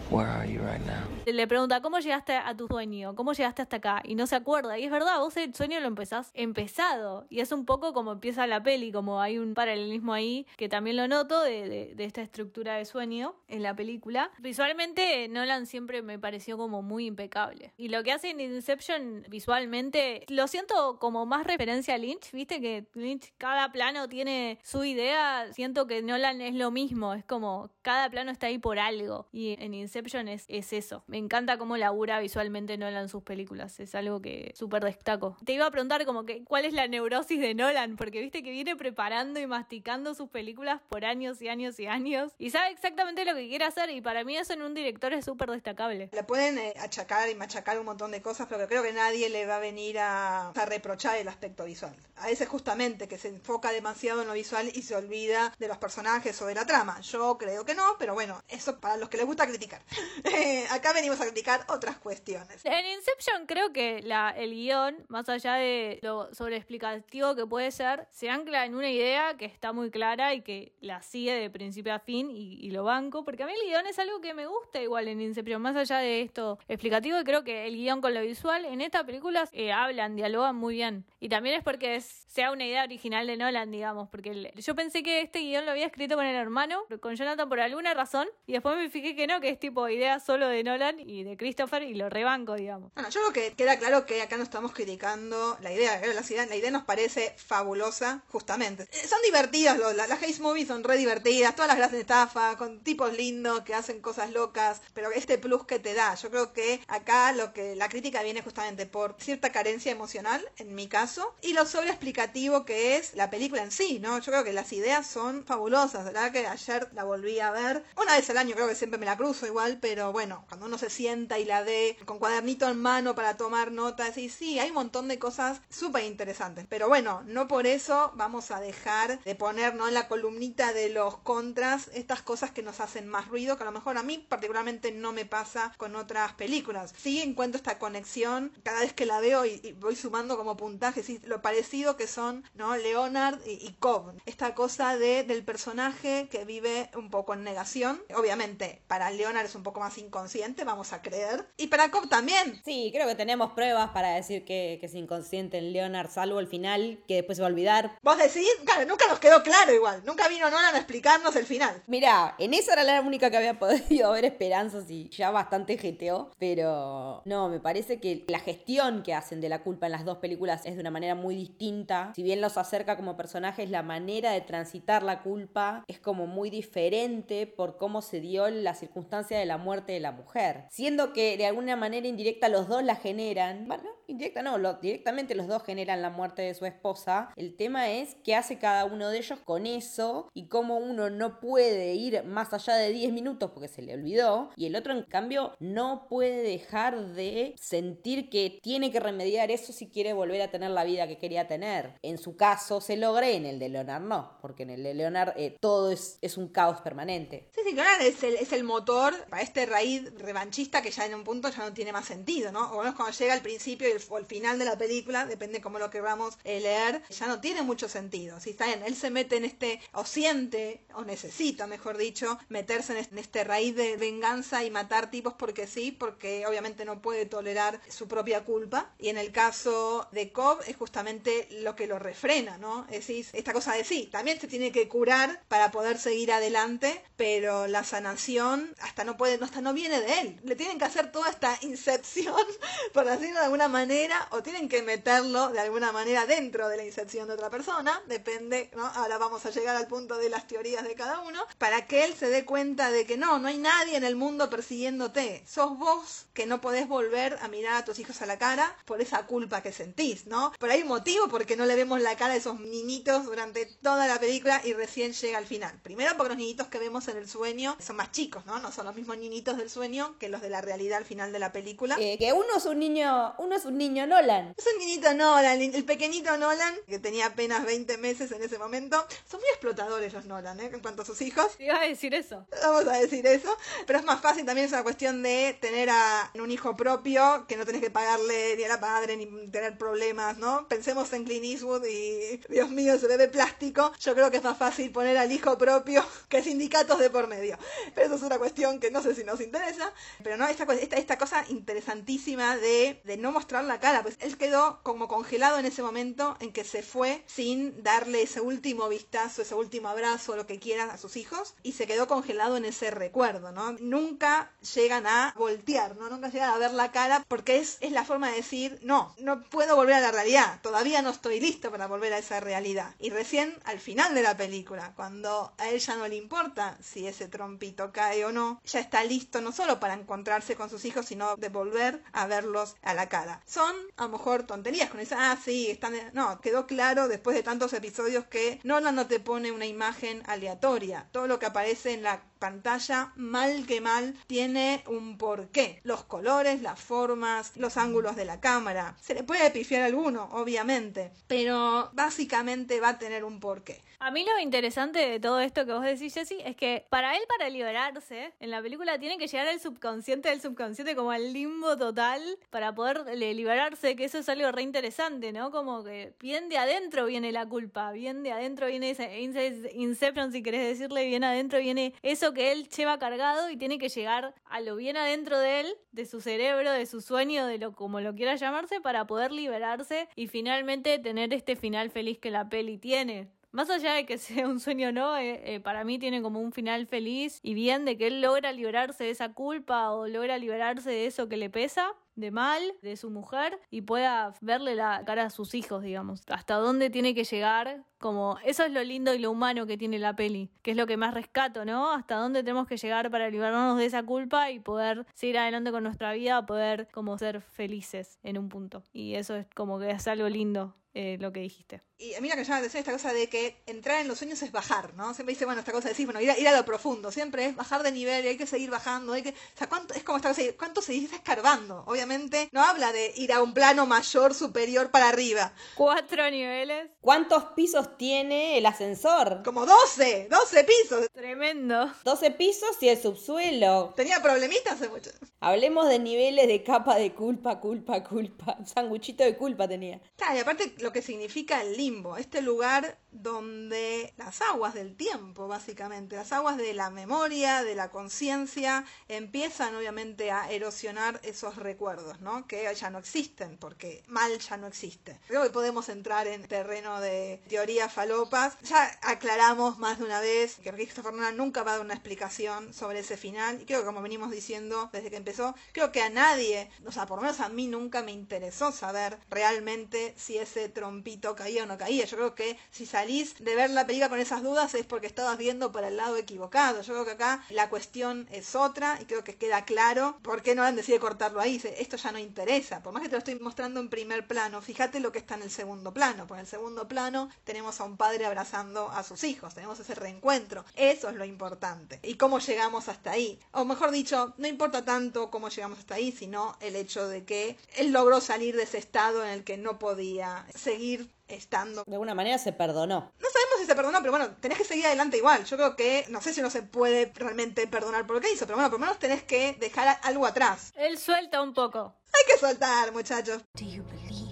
[0.09, 1.03] Where are you right now?
[1.25, 3.13] Le pregunta, ¿cómo llegaste a tu sueño?
[3.13, 4.01] ¿Cómo llegaste hasta acá?
[4.05, 4.79] Y no se acuerda.
[4.79, 7.27] Y es verdad, vos el sueño lo empezás empezado.
[7.29, 10.95] Y es un poco como empieza la peli, como hay un paralelismo ahí, que también
[10.95, 14.31] lo noto de, de, de esta estructura de sueño en la película.
[14.39, 17.73] Visualmente, Nolan siempre me pareció como muy impecable.
[17.75, 22.61] Y lo que hace en Inception visualmente, lo siento como más referencia a Lynch, viste
[22.61, 25.51] que Lynch cada plano tiene su idea.
[25.51, 29.27] Siento que Nolan es lo mismo, es como cada plano está ahí por algo.
[29.33, 31.03] Y en Inception Es, es eso.
[31.07, 33.79] Me encanta cómo labura visualmente Nolan sus películas.
[33.79, 35.37] Es algo que súper destaco.
[35.43, 38.51] Te iba a preguntar como que cuál es la neurosis de Nolan, porque viste que
[38.51, 43.25] viene preparando y masticando sus películas por años y años y años y sabe exactamente
[43.25, 46.09] lo que quiere hacer y para mí eso en un director es súper destacable.
[46.11, 49.45] Le pueden eh, achacar y machacar un montón de cosas, pero creo que nadie le
[49.45, 51.95] va a venir a, a reprochar el aspecto visual.
[52.17, 55.77] A ese justamente que se enfoca demasiado en lo visual y se olvida de los
[55.77, 56.99] personajes o de la trama.
[57.01, 59.81] Yo creo que no, pero bueno, eso para los que les gusta criticar.
[60.23, 62.63] Eh, acá venimos a criticar otras cuestiones.
[62.65, 68.07] En Inception creo que la, el guion, más allá de lo sobreexplicativo que puede ser,
[68.11, 71.93] se ancla en una idea que está muy clara y que la sigue de principio
[71.93, 74.45] a fin y, y lo banco, porque a mí el guion es algo que me
[74.47, 78.13] gusta igual en Inception, más allá de esto explicativo, y creo que el guion con
[78.13, 81.05] lo visual en esta película eh, hablan, dialogan muy bien.
[81.19, 84.75] Y también es porque es, sea una idea original de Nolan, digamos, porque el- yo
[84.75, 88.27] pensé que este guion lo había escrito con el hermano, con Jonathan por alguna razón,
[88.45, 91.37] y después me fijé que no, que es tipo idea solo de Nolan y de
[91.37, 92.91] Christopher y lo rebanco, digamos.
[92.95, 96.21] Bueno, yo creo que queda claro que acá no estamos criticando la idea, que la
[96.21, 98.83] idea, la idea nos parece fabulosa, justamente.
[98.91, 102.55] Eh, Son divertidas, lo- la- las Haze Movies son re divertidas, todas las grandes estafas,
[102.55, 106.53] con tipos lindos que hacen cosas locas, pero este plus que te da, yo creo
[106.53, 111.35] que acá lo que la crítica viene justamente por cierta carencia emocional, en mi caso,
[111.41, 114.19] y lo sobreexplicativo que es la película en sí, ¿no?
[114.19, 118.15] Yo creo que las ideas son fabulosas, verdad que ayer la volví a ver, una
[118.15, 120.89] vez al año creo que siempre me la cruzo igual, pero bueno, cuando uno se
[120.89, 124.75] sienta y la ve con cuadernito en mano para tomar notas, y sí, hay un
[124.75, 129.75] montón de cosas súper interesantes, pero bueno, no por eso vamos a dejar de poner,
[129.75, 129.87] ¿no?
[129.87, 133.65] En la columnita de los contras estas cosas que nos hacen más ruido, que a
[133.65, 136.93] lo mejor a mí particularmente no me pasa con otras películas.
[136.97, 141.41] Sí encuentro esta conexión cada vez que la veo y, voy sumando como puntajes, lo
[141.41, 142.75] parecido que son, ¿no?
[142.75, 144.13] Leonard y, y Cobb.
[144.25, 148.01] Esta cosa de, del personaje que vive un poco en negación.
[148.15, 151.47] Obviamente, para Leonard es un poco más inconsciente, vamos a creer.
[151.57, 152.61] Y para Cobb también.
[152.63, 156.47] Sí, creo que tenemos pruebas para decir que, que es inconsciente en Leonard, salvo el
[156.47, 157.97] final, que después se va a olvidar.
[158.01, 160.03] Vos decís, claro, nunca nos quedó claro igual.
[160.05, 161.83] Nunca vino Nolan a explicarnos el final.
[161.87, 166.31] Mirá, en esa era la única que había podido haber esperanzas y ya bastante jeteo,
[166.37, 170.17] pero no, me parece que la gestión que hacen de la culpa en las dos
[170.17, 172.13] películas es de una manera muy distinta.
[172.15, 176.49] Si bien los acerca como personajes, la manera de transitar la culpa es como muy
[176.49, 180.65] diferente por cómo se dio la circunstancia de la muerte de la mujer.
[180.69, 183.67] Siendo que de alguna manera indirecta los dos la generan,
[184.07, 187.31] directamente los dos generan la muerte de su esposa.
[187.35, 191.39] El tema es qué hace cada uno de ellos con eso y cómo uno no
[191.39, 195.03] puede ir más allá de 10 minutos porque se le olvidó y el otro en
[195.03, 200.51] cambio no puede dejar de sentir que tiene que remediar eso si quiere volver a
[200.51, 201.95] tener la vida que quería tener.
[202.01, 205.33] En su caso se logra, en el de Leonard no, porque en el de Leonard
[205.37, 207.49] eh, todo es, es un caos permanente.
[207.53, 211.15] Sí, sí, Leonard es el, es el motor para este raíz revanchista que ya en
[211.15, 212.71] un punto ya no tiene más sentido, ¿no?
[212.71, 215.61] O menos cuando llega al principio y el, o el final de la película, depende
[215.61, 218.39] cómo lo queramos eh, leer, ya no tiene mucho sentido.
[218.39, 222.97] Si está bien, él se mete en este, o siente, o necesita, mejor dicho, meterse
[222.97, 227.81] en este, raíz de venganza y matar tipos porque sí, porque obviamente no puede tolerar
[227.89, 228.91] su propia culpa.
[228.99, 232.85] Y en el caso de Cobb es justamente lo que lo refrena, ¿no?
[232.89, 237.67] Es esta cosa de sí, también se tiene que curar para poder seguir adelante, pero
[237.67, 240.39] la sanación hasta no puede, no, hasta no viene de él.
[240.43, 242.35] Le tienen que hacer toda esta incepción,
[242.93, 243.86] por decirlo de alguna manera,
[244.31, 248.69] o tienen que meterlo de alguna manera dentro de la incepción de otra persona, depende.
[248.95, 252.13] Ahora vamos a llegar al punto de las teorías de cada uno, para que él
[252.13, 255.43] se dé cuenta de que no, no hay nadie en el mundo persiguiéndote.
[255.47, 259.01] Sos vos que no podés volver a mirar a tus hijos a la cara por
[259.01, 260.51] esa culpa que sentís, ¿no?
[260.59, 264.07] Pero hay un motivo porque no le vemos la cara a esos niñitos durante toda
[264.07, 265.79] la película y recién llega al final.
[265.81, 268.59] Primero porque los niñitos que vemos en el sueño son más chicos, ¿no?
[268.59, 271.39] No son los mismos niñitos del sueño que los de la realidad al final de
[271.39, 271.95] la película.
[271.99, 274.53] Eh, que uno es un niño, uno es un niño Nolan.
[274.57, 279.05] Es un niñito Nolan, el pequeñito Nolan, que tenía apenas 20 meses en ese momento.
[279.29, 280.69] Son muy explotadores los Nolan, ¿eh?
[280.73, 281.57] En cuanto a sus hijos.
[281.57, 282.45] Te iba a decir eso.
[282.63, 283.55] Vamos a decir eso.
[283.85, 287.57] Pero es más fácil también es una cuestión de tener a un hijo propio, que
[287.57, 290.67] no tenés que pagarle ni a la padre ni tener problemas, ¿no?
[290.67, 293.91] Pensemos en Clint Eastwood y, Dios mío, ese bebé plástico.
[293.99, 297.57] Yo creo que es más fácil poner al hijo propio que sindicatos de por medio.
[297.93, 299.93] Pero eso es una cuestión que no sé si nos interesa.
[300.23, 304.37] Pero no, esta, esta, esta cosa interesantísima de, de no mostrar la cara, pues él
[304.37, 309.41] quedó como congelado en ese momento en que se fue sin darle ese último vistazo,
[309.41, 312.91] ese último abrazo, lo que quieran a sus hijos, y se quedó congelado en ese
[312.91, 313.73] recuerdo, ¿no?
[313.73, 316.09] Nunca llegan a voltear, ¿no?
[316.09, 319.43] Nunca llegan a ver la cara porque es, es la forma de decir, no, no
[319.43, 322.95] puedo volver a la realidad, todavía no estoy listo para volver a esa realidad.
[322.99, 327.07] Y recién al final de la película, cuando a él ya no le importa si
[327.07, 331.05] ese trompito cae o no, ya está listo no solo para encontrarse con sus hijos,
[331.05, 333.41] sino de volver a verlos a la cara.
[333.57, 335.95] Son a lo mejor tonterías con esa, ah, sí, están...
[336.13, 341.07] No, quedó claro después de tantos episodios que Nolan no te pone una imagen aleatoria.
[341.11, 345.79] Todo lo que aparece en la pantalla, mal que mal, tiene un porqué.
[345.83, 348.95] Los colores, las formas, los ángulos de la cámara.
[349.01, 353.83] Se le puede pifiar alguno, obviamente, pero básicamente va a tener un porqué.
[353.99, 357.23] A mí lo interesante de todo esto que vos decís, Jessy, es que para él,
[357.35, 361.75] para liberarse, en la película tiene que llegar al subconsciente del subconsciente como al limbo
[361.77, 362.21] total
[362.51, 365.49] para poder liberarse, que eso es algo re interesante, ¿no?
[365.49, 370.43] Como que bien de adentro viene la culpa, bien de adentro viene ese Inception, si
[370.43, 374.61] querés decirle, bien adentro viene eso que él lleva cargado y tiene que llegar a
[374.61, 378.15] lo bien adentro de él, de su cerebro, de su sueño, de lo como lo
[378.15, 383.29] quiera llamarse, para poder liberarse y finalmente tener este final feliz que la peli tiene.
[383.51, 386.39] Más allá de que sea un sueño o no, eh, eh, para mí tiene como
[386.39, 390.37] un final feliz y bien de que él logra liberarse de esa culpa o logra
[390.37, 395.03] liberarse de eso que le pesa de mal de su mujer y pueda verle la
[395.05, 396.23] cara a sus hijos, digamos.
[396.27, 399.99] Hasta dónde tiene que llegar, como eso es lo lindo y lo humano que tiene
[399.99, 401.93] la peli, que es lo que más rescato, ¿no?
[401.93, 405.83] Hasta dónde tenemos que llegar para liberarnos de esa culpa y poder seguir adelante con
[405.83, 408.83] nuestra vida, poder como ser felices en un punto.
[408.91, 411.79] Y eso es como que es algo lindo eh, lo que dijiste.
[411.99, 414.07] Y a mí lo que me llama la atención esta cosa de que entrar en
[414.07, 415.13] los sueños es bajar, ¿no?
[415.13, 417.45] Siempre dice, bueno, esta cosa de decir, bueno, ir a, ir a lo profundo, siempre
[417.45, 420.03] es bajar de nivel y hay que seguir bajando, hay que, o sea, ¿cuánto, es
[420.03, 421.83] como esta cosa de, ¿cuánto escarbando?
[421.85, 422.06] Obviamente
[422.51, 425.53] no habla de ir a un plano mayor, superior, para arriba.
[425.75, 426.89] Cuatro niveles.
[427.01, 429.41] ¿Cuántos pisos tiene el ascensor?
[429.43, 431.07] Como 12, 12 pisos.
[431.13, 431.91] Tremendo.
[432.03, 433.93] 12 pisos y el subsuelo.
[433.95, 435.11] Tenía problemitas hace mucho.
[435.39, 438.57] Hablemos de niveles de capa de culpa, culpa, culpa.
[438.65, 440.01] Sanguchito de culpa tenía.
[440.15, 445.47] Claro, y aparte lo que significa el limbo, este lugar donde las aguas del tiempo,
[445.47, 451.96] básicamente, las aguas de la memoria, de la conciencia, empiezan obviamente a erosionar esos recuerdos,
[452.19, 452.47] ¿no?
[452.47, 455.19] Que ya no existen, porque mal ya no existe.
[455.27, 458.57] Creo que podemos entrar en terreno de teorías falopas.
[458.61, 462.73] Ya aclaramos más de una vez que Christopher Nolan nunca va a dar una explicación
[462.73, 466.09] sobre ese final, y creo que como venimos diciendo desde que empezó, creo que a
[466.09, 470.69] nadie, o sea, por lo menos a mí nunca me interesó saber realmente si ese
[470.69, 472.05] trompito caía o no caía.
[472.05, 475.37] Yo creo que si salís de ver la película con esas dudas es porque estabas
[475.37, 476.81] viendo por el lado equivocado.
[476.81, 480.55] Yo creo que acá la cuestión es otra y creo que queda claro por qué
[480.55, 481.61] Nolan decide cortarlo ahí.
[481.77, 482.81] Esto ya no interesa.
[482.81, 485.43] Por más que te lo estoy mostrando en primer plano, fíjate lo que está en
[485.43, 486.27] el segundo plano.
[486.27, 489.53] Por el segundo plano tenemos a un padre abrazando a sus hijos.
[489.53, 490.65] Tenemos ese reencuentro.
[490.75, 491.99] Eso es lo importante.
[492.03, 493.39] Y cómo llegamos hasta ahí.
[493.51, 497.57] O mejor dicho, no importa tanto cómo llegamos hasta ahí, sino el hecho de que
[497.75, 501.83] él logró salir de ese estado en el que no podía seguir estando.
[501.85, 503.11] De alguna manera se perdonó.
[503.19, 505.45] No sabemos si se perdonó, pero bueno, tenés que seguir adelante igual.
[505.45, 508.45] Yo creo que, no sé si no se puede realmente perdonar por lo que hizo,
[508.45, 510.73] pero bueno, por lo menos tenés que dejar algo atrás.
[510.75, 511.95] Él suelta un poco.
[512.13, 513.43] Hay que soltar, muchachos.
[513.53, 514.27] Do you believe?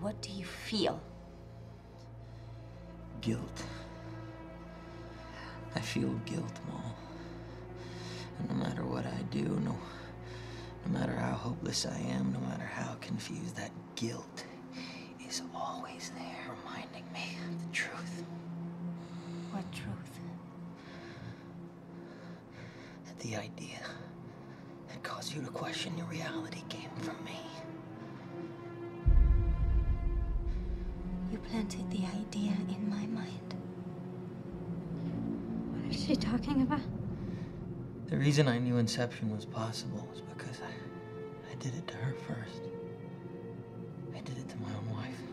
[0.00, 0.98] What do you feel?
[3.20, 3.60] Guilt.
[5.74, 6.82] I feel guilt, Mom.
[8.38, 9.76] And no matter what I do, no,
[10.84, 14.44] no matter how hopeless I am, no matter how confused, that guilt
[15.32, 18.22] is always there, reminding me of the truth.
[19.50, 20.20] What truth?
[23.06, 23.80] That the idea
[24.88, 27.40] that caused you to question your reality came from me.
[31.30, 33.54] You planted the idea in my mind.
[35.72, 36.82] What is she talking about?
[38.08, 42.14] The reason I knew Inception was possible was because I, I did it to her
[42.28, 42.60] first.
[44.22, 45.31] I did it to my own wife.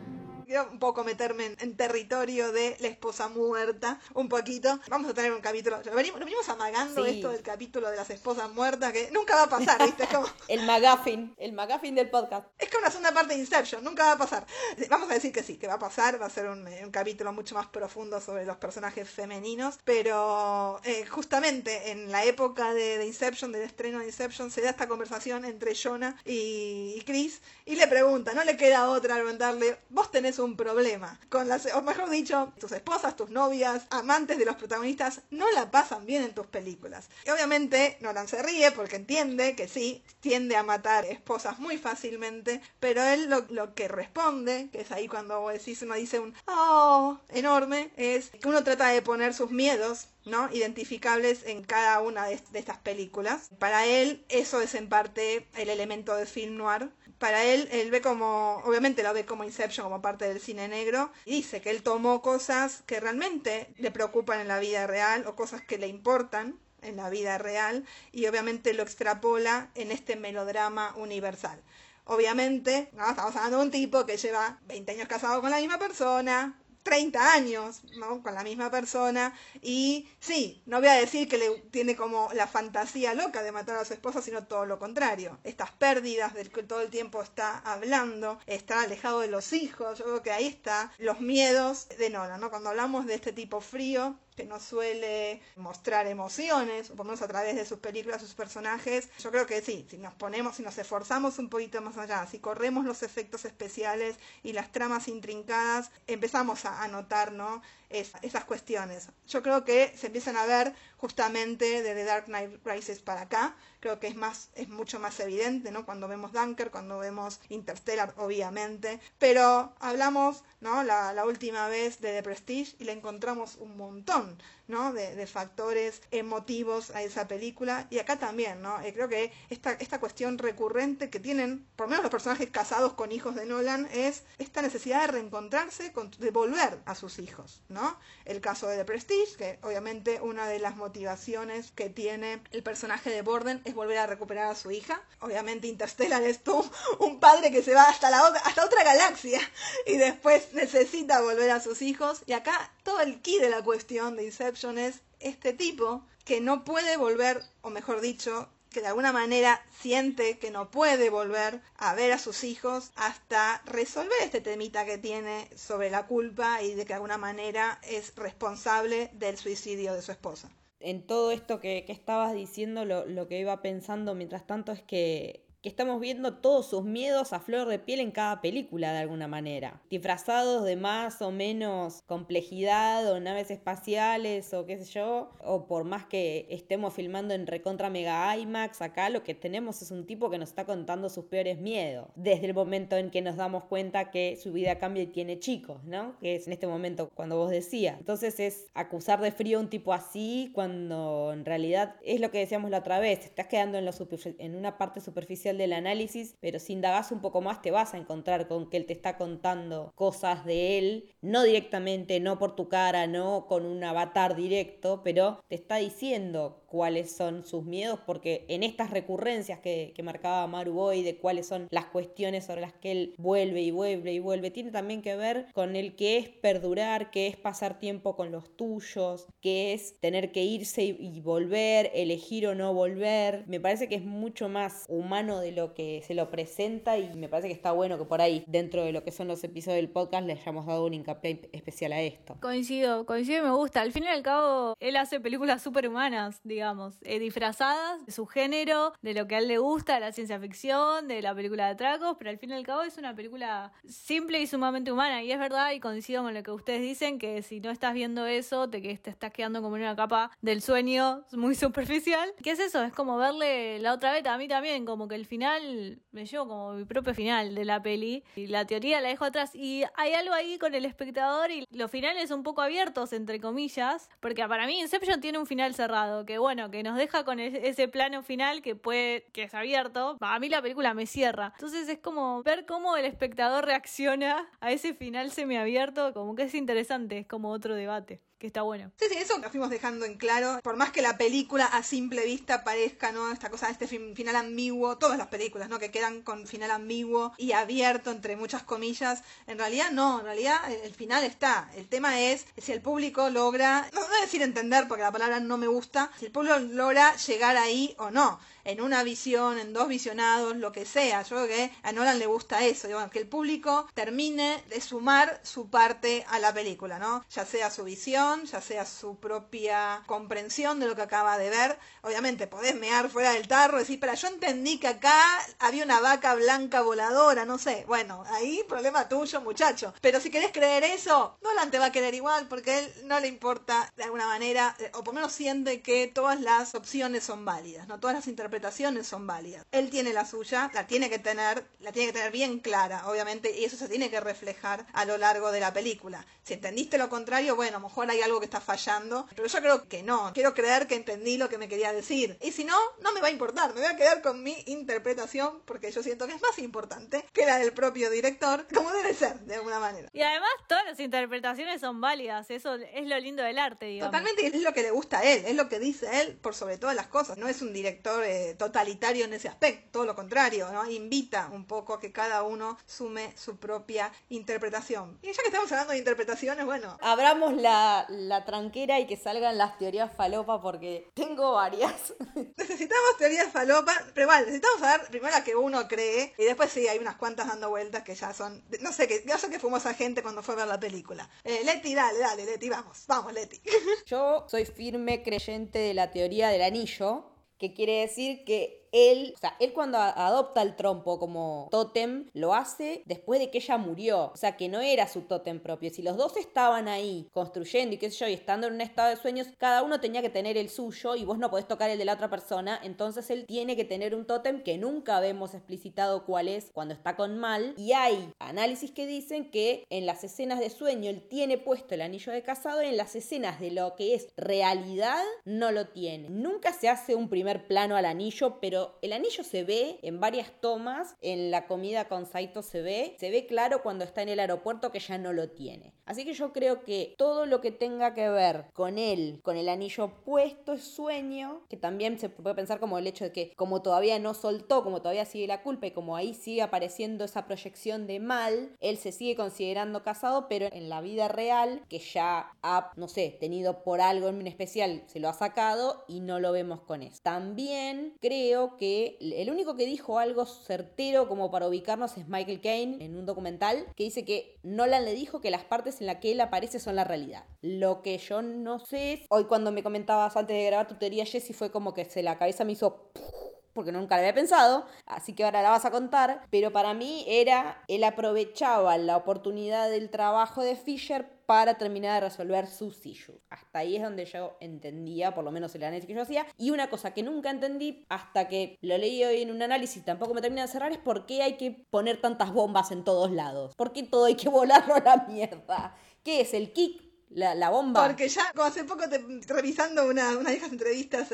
[0.49, 4.79] Quiero un poco meterme en, en territorio de la esposa muerta, un poquito.
[4.89, 5.79] Vamos a tener un capítulo.
[5.85, 7.11] Lo venimos, lo venimos amagando Sí.
[7.11, 10.05] esto del capítulo de las esposas muertas, que nunca va a pasar, ¿viste?
[10.05, 10.25] Es como.
[10.47, 12.47] El McGuffin, el McGuffin del podcast.
[12.57, 14.47] Es como una segunda parte de Inception, nunca va a pasar.
[14.89, 17.31] Vamos a decir que sí, que va a pasar, va a ser un, un capítulo
[17.31, 23.05] mucho más profundo sobre los personajes femeninos, pero eh, justamente en la época de, de
[23.05, 27.75] Inception, del estreno de Inception, se da esta conversación entre Jonah y, y Chris y
[27.75, 31.19] le pregunta, no le queda otra al preguntarle, vos tenés un problema.
[31.29, 35.71] Con las, o mejor dicho, tus esposas, tus novias, amantes de los protagonistas, no la
[35.71, 37.09] pasan bien en tus películas.
[37.25, 42.61] Y obviamente Nolan se ríe porque entiende que sí, tiende a matar esposas muy fácilmente,
[42.79, 47.91] pero él lo, que responde, que es ahí cuando decís, uno dice un oh enorme,
[47.97, 50.49] es que uno trata de poner sus miedos ¿no?
[50.51, 53.49] identificables en cada una de, estas películas.
[53.59, 56.89] Para él eso es en parte el elemento de film noir.
[57.17, 61.11] Para él, él ve como, obviamente lo ve como Inception, como parte del cine negro,
[61.25, 65.35] y dice que él tomó cosas que realmente le preocupan en la vida real o
[65.35, 70.93] cosas que le importan en la vida real y obviamente lo extrapola en este melodrama
[70.95, 71.61] universal.
[72.05, 76.58] Obviamente, estamos hablando de un tipo que lleva 20 años casado con la misma persona,
[76.83, 78.21] 30 años ¿no?
[78.21, 82.47] con la misma persona y sí, no voy a decir que le tiene como la
[82.47, 85.37] fantasía loca de matar a su esposa, sino todo lo contrario.
[85.43, 90.05] Estas pérdidas del que todo el tiempo está hablando, está alejado de los hijos, yo
[90.05, 92.49] creo que ahí está los miedos de Nolan, ¿no?
[92.49, 97.21] Cuando hablamos de este tipo frío, que no suele mostrar emociones, o por lo menos
[97.21, 99.09] a través de sus películas, sus personajes.
[99.19, 102.39] Yo creo que sí, si nos ponemos, si nos esforzamos un poquito más allá, si
[102.39, 107.61] corremos los efectos especiales y las tramas intrincadas, empezamos a, notar, ¿no?
[107.89, 109.09] Esas cuestiones.
[109.27, 113.55] Yo creo que se empiezan a ver justamente de The Dark Knight Rises para acá.
[113.79, 115.85] Creo que es más, es mucho más evidente, ¿no?
[115.85, 118.99] Cuando vemos Dunker, cuando vemos Interstellar, obviamente.
[119.17, 120.83] Pero hablamos, ¿no?
[120.83, 124.37] La, la última vez de The Prestige y le encontramos un montón
[124.69, 127.87] De, factores emotivos a esa película.
[127.89, 128.79] Y acá también, ¿no?
[128.81, 132.93] Eh, creo que esta, esta cuestión recurrente que tienen, por lo menos los personajes casados
[132.93, 137.63] con hijos de Nolan, es esta necesidad de reencontrarse, con, de volver a sus hijos,
[137.67, 137.97] ¿no?
[138.25, 143.09] El caso de The Prestige, que obviamente una de las motivaciones que tiene el personaje
[143.09, 145.01] de Borden es volver a recuperar a su hija.
[145.19, 146.63] Obviamente Interstellar es tú,
[146.99, 149.41] un padre que se va hasta, la otra, hasta otra galaxia
[149.87, 152.21] y después necesita volver a sus hijos.
[152.27, 156.63] Y acá todo el key de la cuestión de Inception es este tipo que no
[156.63, 161.95] puede volver, o mejor dicho, que de alguna manera siente que no puede volver a
[161.95, 166.83] ver a sus hijos hasta resolver este temita que tiene sobre la culpa y de
[166.83, 170.51] que de alguna manera es responsable del suicidio de su esposa.
[170.79, 175.48] En todo esto que, estabas diciendo, lo, lo que iba pensando mientras tanto es que
[175.61, 179.27] que estamos viendo todos sus miedos a flor de piel en cada película de alguna
[179.27, 185.67] manera, disfrazados de más o menos complejidad o naves espaciales o qué sé yo, o
[185.67, 190.05] por más que estemos filmando en recontra mega IMAX, acá lo que tenemos es un
[190.05, 193.65] tipo que nos está contando sus peores miedos, desde el momento en que nos damos
[193.65, 196.17] cuenta que su vida cambia y tiene chicos, ¿no?
[196.19, 197.97] Que es en este momento cuando vos decías.
[197.99, 202.39] Entonces es acusar de frío a un tipo así cuando en realidad es lo que
[202.39, 207.11] decíamos la otra vez, estás quedando en, una parte superficial del análisis, pero si indagas
[207.11, 210.77] un poco más te vas a encontrar con que él te está contando cosas de
[210.77, 215.77] él, no directamente, no por tu cara, no con un avatar directo, pero te está
[215.77, 221.17] diciendo cuáles son sus miedos, porque en estas recurrencias que, que marcaba Maru hoy de
[221.17, 225.01] cuáles son las cuestiones sobre las que él vuelve y vuelve y vuelve, tiene también
[225.01, 229.73] que ver con el que es perdurar, que es pasar tiempo con los tuyos, que
[229.73, 233.43] es tener que irse y, y volver, elegir o no volver.
[233.47, 237.29] Me parece que es mucho más humano de lo que se lo presenta y me
[237.29, 239.89] parece que está bueno que por ahí, dentro de lo que son los episodios del
[239.89, 242.37] podcast, le hayamos dado un hincapié especial a esto.
[242.41, 243.81] Coincido, coincido y me gusta.
[243.81, 248.25] Al fin y al cabo, él hace películas superhumanas, digamos digamos, eh, disfrazadas de su
[248.25, 251.67] género, de lo que a él le gusta, de la ciencia ficción, de la película
[251.67, 255.23] de atracos, pero al fin y al cabo es una película simple y sumamente humana.
[255.23, 258.25] Y es verdad, y coincido con lo que ustedes dicen, que si no estás viendo
[258.25, 262.29] eso, te, te estás quedando como en una capa del sueño muy superficial.
[262.43, 262.83] ¿Qué es eso?
[262.83, 266.45] Es como verle la otra vez, a mí también, como que el final me llevo
[266.45, 268.25] como mi propio final de la peli.
[268.35, 269.51] Y la teoría la dejo atrás.
[269.55, 274.09] Y hay algo ahí con el espectador y los finales un poco abiertos, entre comillas,
[274.19, 277.39] porque para mí Inception tiene un final cerrado, que bueno, bueno, que nos deja con
[277.39, 280.17] ese plano final que puede, que es abierto.
[280.19, 281.53] A mí la película me cierra.
[281.53, 286.55] Entonces es como ver cómo el espectador reacciona a ese final semiabierto, como que es
[286.55, 288.91] interesante, es como otro debate que está bueno.
[288.97, 290.59] Sí, sí, eso lo fuimos dejando en claro.
[290.63, 293.31] Por más que la película a simple vista parezca, ¿no?
[293.31, 295.77] Esta cosa, este final ambiguo, todas las películas, ¿no?
[295.77, 299.23] Que quedan con final ambiguo y abierto, entre muchas comillas.
[299.45, 301.69] En realidad, no, en realidad el final está.
[301.75, 305.57] El tema es si el público logra, no a decir entender porque la palabra no
[305.57, 309.87] me gusta, si el público logra llegar ahí o no en una visión, en dos
[309.87, 311.23] visionados, lo que sea.
[311.23, 315.69] Yo creo que a Nolan le gusta eso, que el público termine de sumar su
[315.69, 317.25] parte a la película, ¿no?
[317.29, 321.79] Ya sea su visión, ya sea su propia comprensión de lo que acaba de ver.
[322.01, 325.21] Obviamente podés mear fuera del tarro, decir, pero yo entendí que acá
[325.59, 327.85] había una vaca blanca voladora, no sé.
[327.87, 329.93] Bueno, ahí problema tuyo, muchacho.
[330.01, 333.27] Pero si querés creer eso, Nolan te va a querer igual porque él no le
[333.27, 337.87] importa de alguna manera, o por lo menos siente que todas las opciones son válidas,
[337.87, 337.99] ¿no?
[337.99, 338.58] Todas las interpretaciones
[339.03, 339.65] son válidas.
[339.71, 343.57] Él tiene la suya, la tiene que tener, la tiene que tener bien clara, obviamente,
[343.57, 346.25] y eso se tiene que reflejar a lo largo de la película.
[346.43, 349.59] Si entendiste lo contrario, bueno, a lo mejor hay algo que está fallando, pero yo
[349.59, 350.31] creo que no.
[350.33, 352.37] Quiero creer que entendí lo que me quería decir.
[352.41, 355.61] Y si no, no me va a importar, me voy a quedar con mi interpretación
[355.65, 359.39] porque yo siento que es más importante que la del propio director, como debe ser,
[359.41, 360.09] de alguna manera.
[360.13, 364.11] Y además todas las interpretaciones son válidas, eso es lo lindo del arte, digamos.
[364.11, 366.77] Totalmente, es lo que le gusta a él, es lo que dice él por sobre
[366.77, 367.37] todas las cosas.
[367.37, 370.89] No es un director eh, totalitario en ese aspecto, todo lo contrario, ¿no?
[370.89, 375.19] Invita un poco a que cada uno sume su propia interpretación.
[375.21, 376.97] Y ya que estamos hablando de interpretaciones, bueno.
[377.01, 382.13] Abramos la, la tranquera y que salgan las teorías falopa porque tengo varias.
[382.57, 386.87] Necesitamos teorías falopa, pero igual, necesitamos saber primero la que uno cree y después sí,
[386.87, 389.85] hay unas cuantas dando vueltas que ya son, no sé, que, no sé qué fuimos
[389.85, 391.29] a gente cuando fue a ver la película.
[391.43, 393.61] Eh, Leti, dale, dale, Leti, vamos, vamos, Leti.
[394.05, 397.28] Yo soy firme creyente de la teoría del anillo,
[397.59, 402.53] que quiere decir que él, o sea, él cuando adopta el trompo como tótem, lo
[402.53, 404.31] hace después de que ella murió.
[404.33, 405.89] O sea, que no era su tótem propio.
[405.89, 409.09] Si los dos estaban ahí construyendo y qué sé yo, y estando en un estado
[409.09, 411.97] de sueños, cada uno tenía que tener el suyo y vos no podés tocar el
[411.97, 412.79] de la otra persona.
[412.83, 417.15] Entonces él tiene que tener un tótem que nunca vemos explicitado cuál es cuando está
[417.15, 417.73] con mal.
[417.77, 422.01] Y hay análisis que dicen que en las escenas de sueño él tiene puesto el
[422.01, 426.29] anillo de casado y en las escenas de lo que es realidad no lo tiene.
[426.29, 430.51] Nunca se hace un primer plano al anillo, pero el anillo se ve en varias
[430.61, 434.39] tomas, en la comida con Saito se ve, se ve claro cuando está en el
[434.39, 435.93] aeropuerto que ya no lo tiene.
[436.09, 439.69] Así que yo creo que todo lo que tenga que ver con él, con el
[439.69, 443.83] anillo puesto, es sueño, que también se puede pensar como el hecho de que como
[443.83, 448.07] todavía no soltó, como todavía sigue la culpa y como ahí sigue apareciendo esa proyección
[448.07, 452.91] de mal, él se sigue considerando casado, pero en la vida real, que ya ha,
[452.95, 456.81] no sé, tenido por algo en especial, se lo ha sacado y no lo vemos
[456.81, 457.19] con eso.
[457.21, 463.05] También creo que el único que dijo algo certero como para ubicarnos es Michael Caine
[463.05, 466.31] en un documental que dice que Nolan le dijo que las partes en la que
[466.31, 467.43] él aparece son la realidad.
[467.61, 471.53] Lo que yo no sé, hoy cuando me comentabas antes de grabar tu teoría, Jessie,
[471.53, 473.11] fue como que se la cabeza me hizo
[473.73, 477.23] porque nunca lo había pensado, así que ahora la vas a contar, pero para mí
[477.27, 483.39] era, él aprovechaba la oportunidad del trabajo de Fisher para terminar de resolver sus issues.
[483.49, 486.45] Hasta ahí es donde yo entendía, por lo menos el análisis que yo hacía.
[486.59, 490.35] Y una cosa que nunca entendí hasta que lo leí hoy en un análisis, tampoco
[490.35, 493.73] me termina de cerrar, es por qué hay que poner tantas bombas en todos lados.
[493.75, 495.95] ¿Por qué todo hay que volarlo a la mierda?
[496.23, 497.08] ¿Qué es el kick?
[497.29, 498.07] La, bomba.
[498.07, 501.27] Porque ya, como hace poco, te, revisando una, unas viejas entrevistas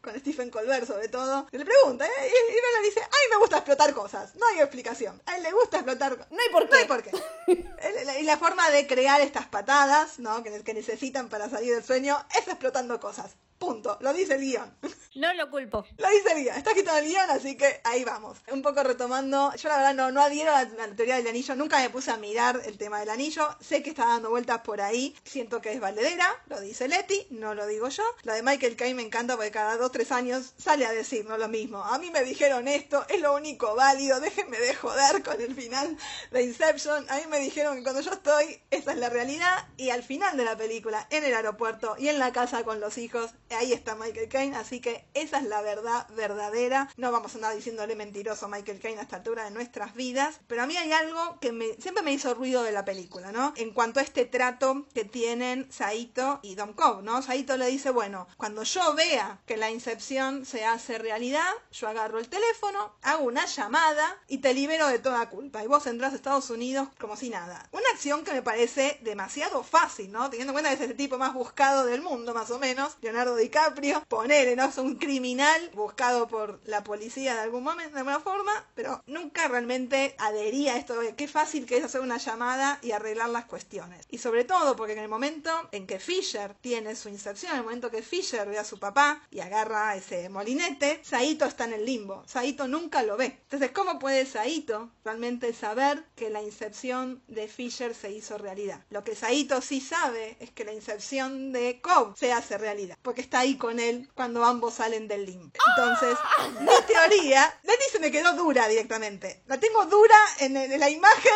[0.00, 2.10] con Stephen Colbert, sobre todo, le pregunta, ¿eh?
[2.26, 4.34] y, uno le dice: A mí me gusta explotar cosas.
[4.36, 5.20] No hay explicación.
[5.26, 6.70] A él le gusta explotar No hay por qué.
[6.70, 7.10] No hay por qué.
[8.20, 10.42] y la forma de crear estas patadas, ¿no?
[10.42, 13.36] Que, que necesitan para salir del sueño es explotando cosas.
[13.62, 13.96] Punto.
[14.00, 14.74] Lo dice el guion.
[15.14, 15.84] No lo culpo.
[15.98, 16.56] Lo dice el guion.
[16.56, 18.38] Está quitado el guion, así que ahí vamos.
[18.50, 19.54] Un poco retomando.
[19.54, 21.54] Yo la verdad no, no adhiero a la, teoría del anillo.
[21.54, 23.46] Nunca me puse a mirar el tema del anillo.
[23.60, 25.14] Sé que está dando vueltas por ahí.
[25.22, 26.26] Siento que es valedera.
[26.46, 27.26] Lo dice Leti.
[27.30, 28.02] No lo digo yo.
[28.24, 31.46] Lo de Michael Caine me encanta porque cada dos, tres años sale a decirnos lo
[31.46, 31.84] mismo.
[31.84, 33.04] A mí me dijeron esto.
[33.08, 34.18] Es lo único válido.
[34.18, 35.96] Déjenme de joder con el final
[36.32, 37.08] de Inception.
[37.08, 39.68] A mí me dijeron que cuando yo estoy, esa es la realidad.
[39.76, 42.98] Y al final de la película, en el aeropuerto y en la casa con los
[42.98, 46.88] hijos, ahí está Michael Caine, así que esa es la verdad verdadera.
[46.96, 50.62] No vamos a andar diciéndole mentiroso Michael Caine a esta altura de nuestras vidas, pero
[50.62, 53.52] a mí hay algo que siempre me hizo ruido de la película, ¿no?
[53.56, 57.22] En cuanto a este trato que tienen Saito y Dom Cobb, ¿no?
[57.22, 62.18] Saito le dice, bueno, cuando yo vea que la incepción se hace realidad, yo agarro
[62.18, 65.62] el teléfono, hago una llamada y te libero de toda culpa.
[65.62, 67.68] Y vos entras a Estados Unidos como si nada.
[67.72, 70.30] Una acción que me parece demasiado fácil, ¿no?
[70.30, 73.34] Teniendo en cuenta que es el tipo más buscado del mundo, más o menos, Leonardo
[73.42, 74.70] DiCaprio, ponele, ¿no?
[74.72, 79.48] Son un criminal buscado por la policía de algún momento, de alguna forma, pero nunca
[79.48, 83.46] realmente adhería a esto de qué fácil que es hacer una llamada y arreglar las
[83.46, 84.06] cuestiones.
[84.10, 87.64] Y sobre todo porque en el momento en que Fisher tiene su inserción, en el
[87.64, 91.84] momento que Fisher ve a su papá y agarra ese molinete, Saito está en el
[91.84, 92.22] limbo.
[92.26, 93.38] Saito nunca lo ve.
[93.42, 98.84] Entonces, ¿cómo puede Saito realmente saber que la inserción de Fisher se hizo realidad?
[98.90, 103.21] Lo que Saito sí sabe es que la inserción de Cobb se hace realidad, porque
[103.22, 105.52] está ahí con él cuando ambos salen del limbo.
[105.76, 106.18] Entonces,
[106.60, 109.42] mi teoría, Lenny se me quedó dura directamente.
[109.46, 111.32] La tengo dura en, en la imagen.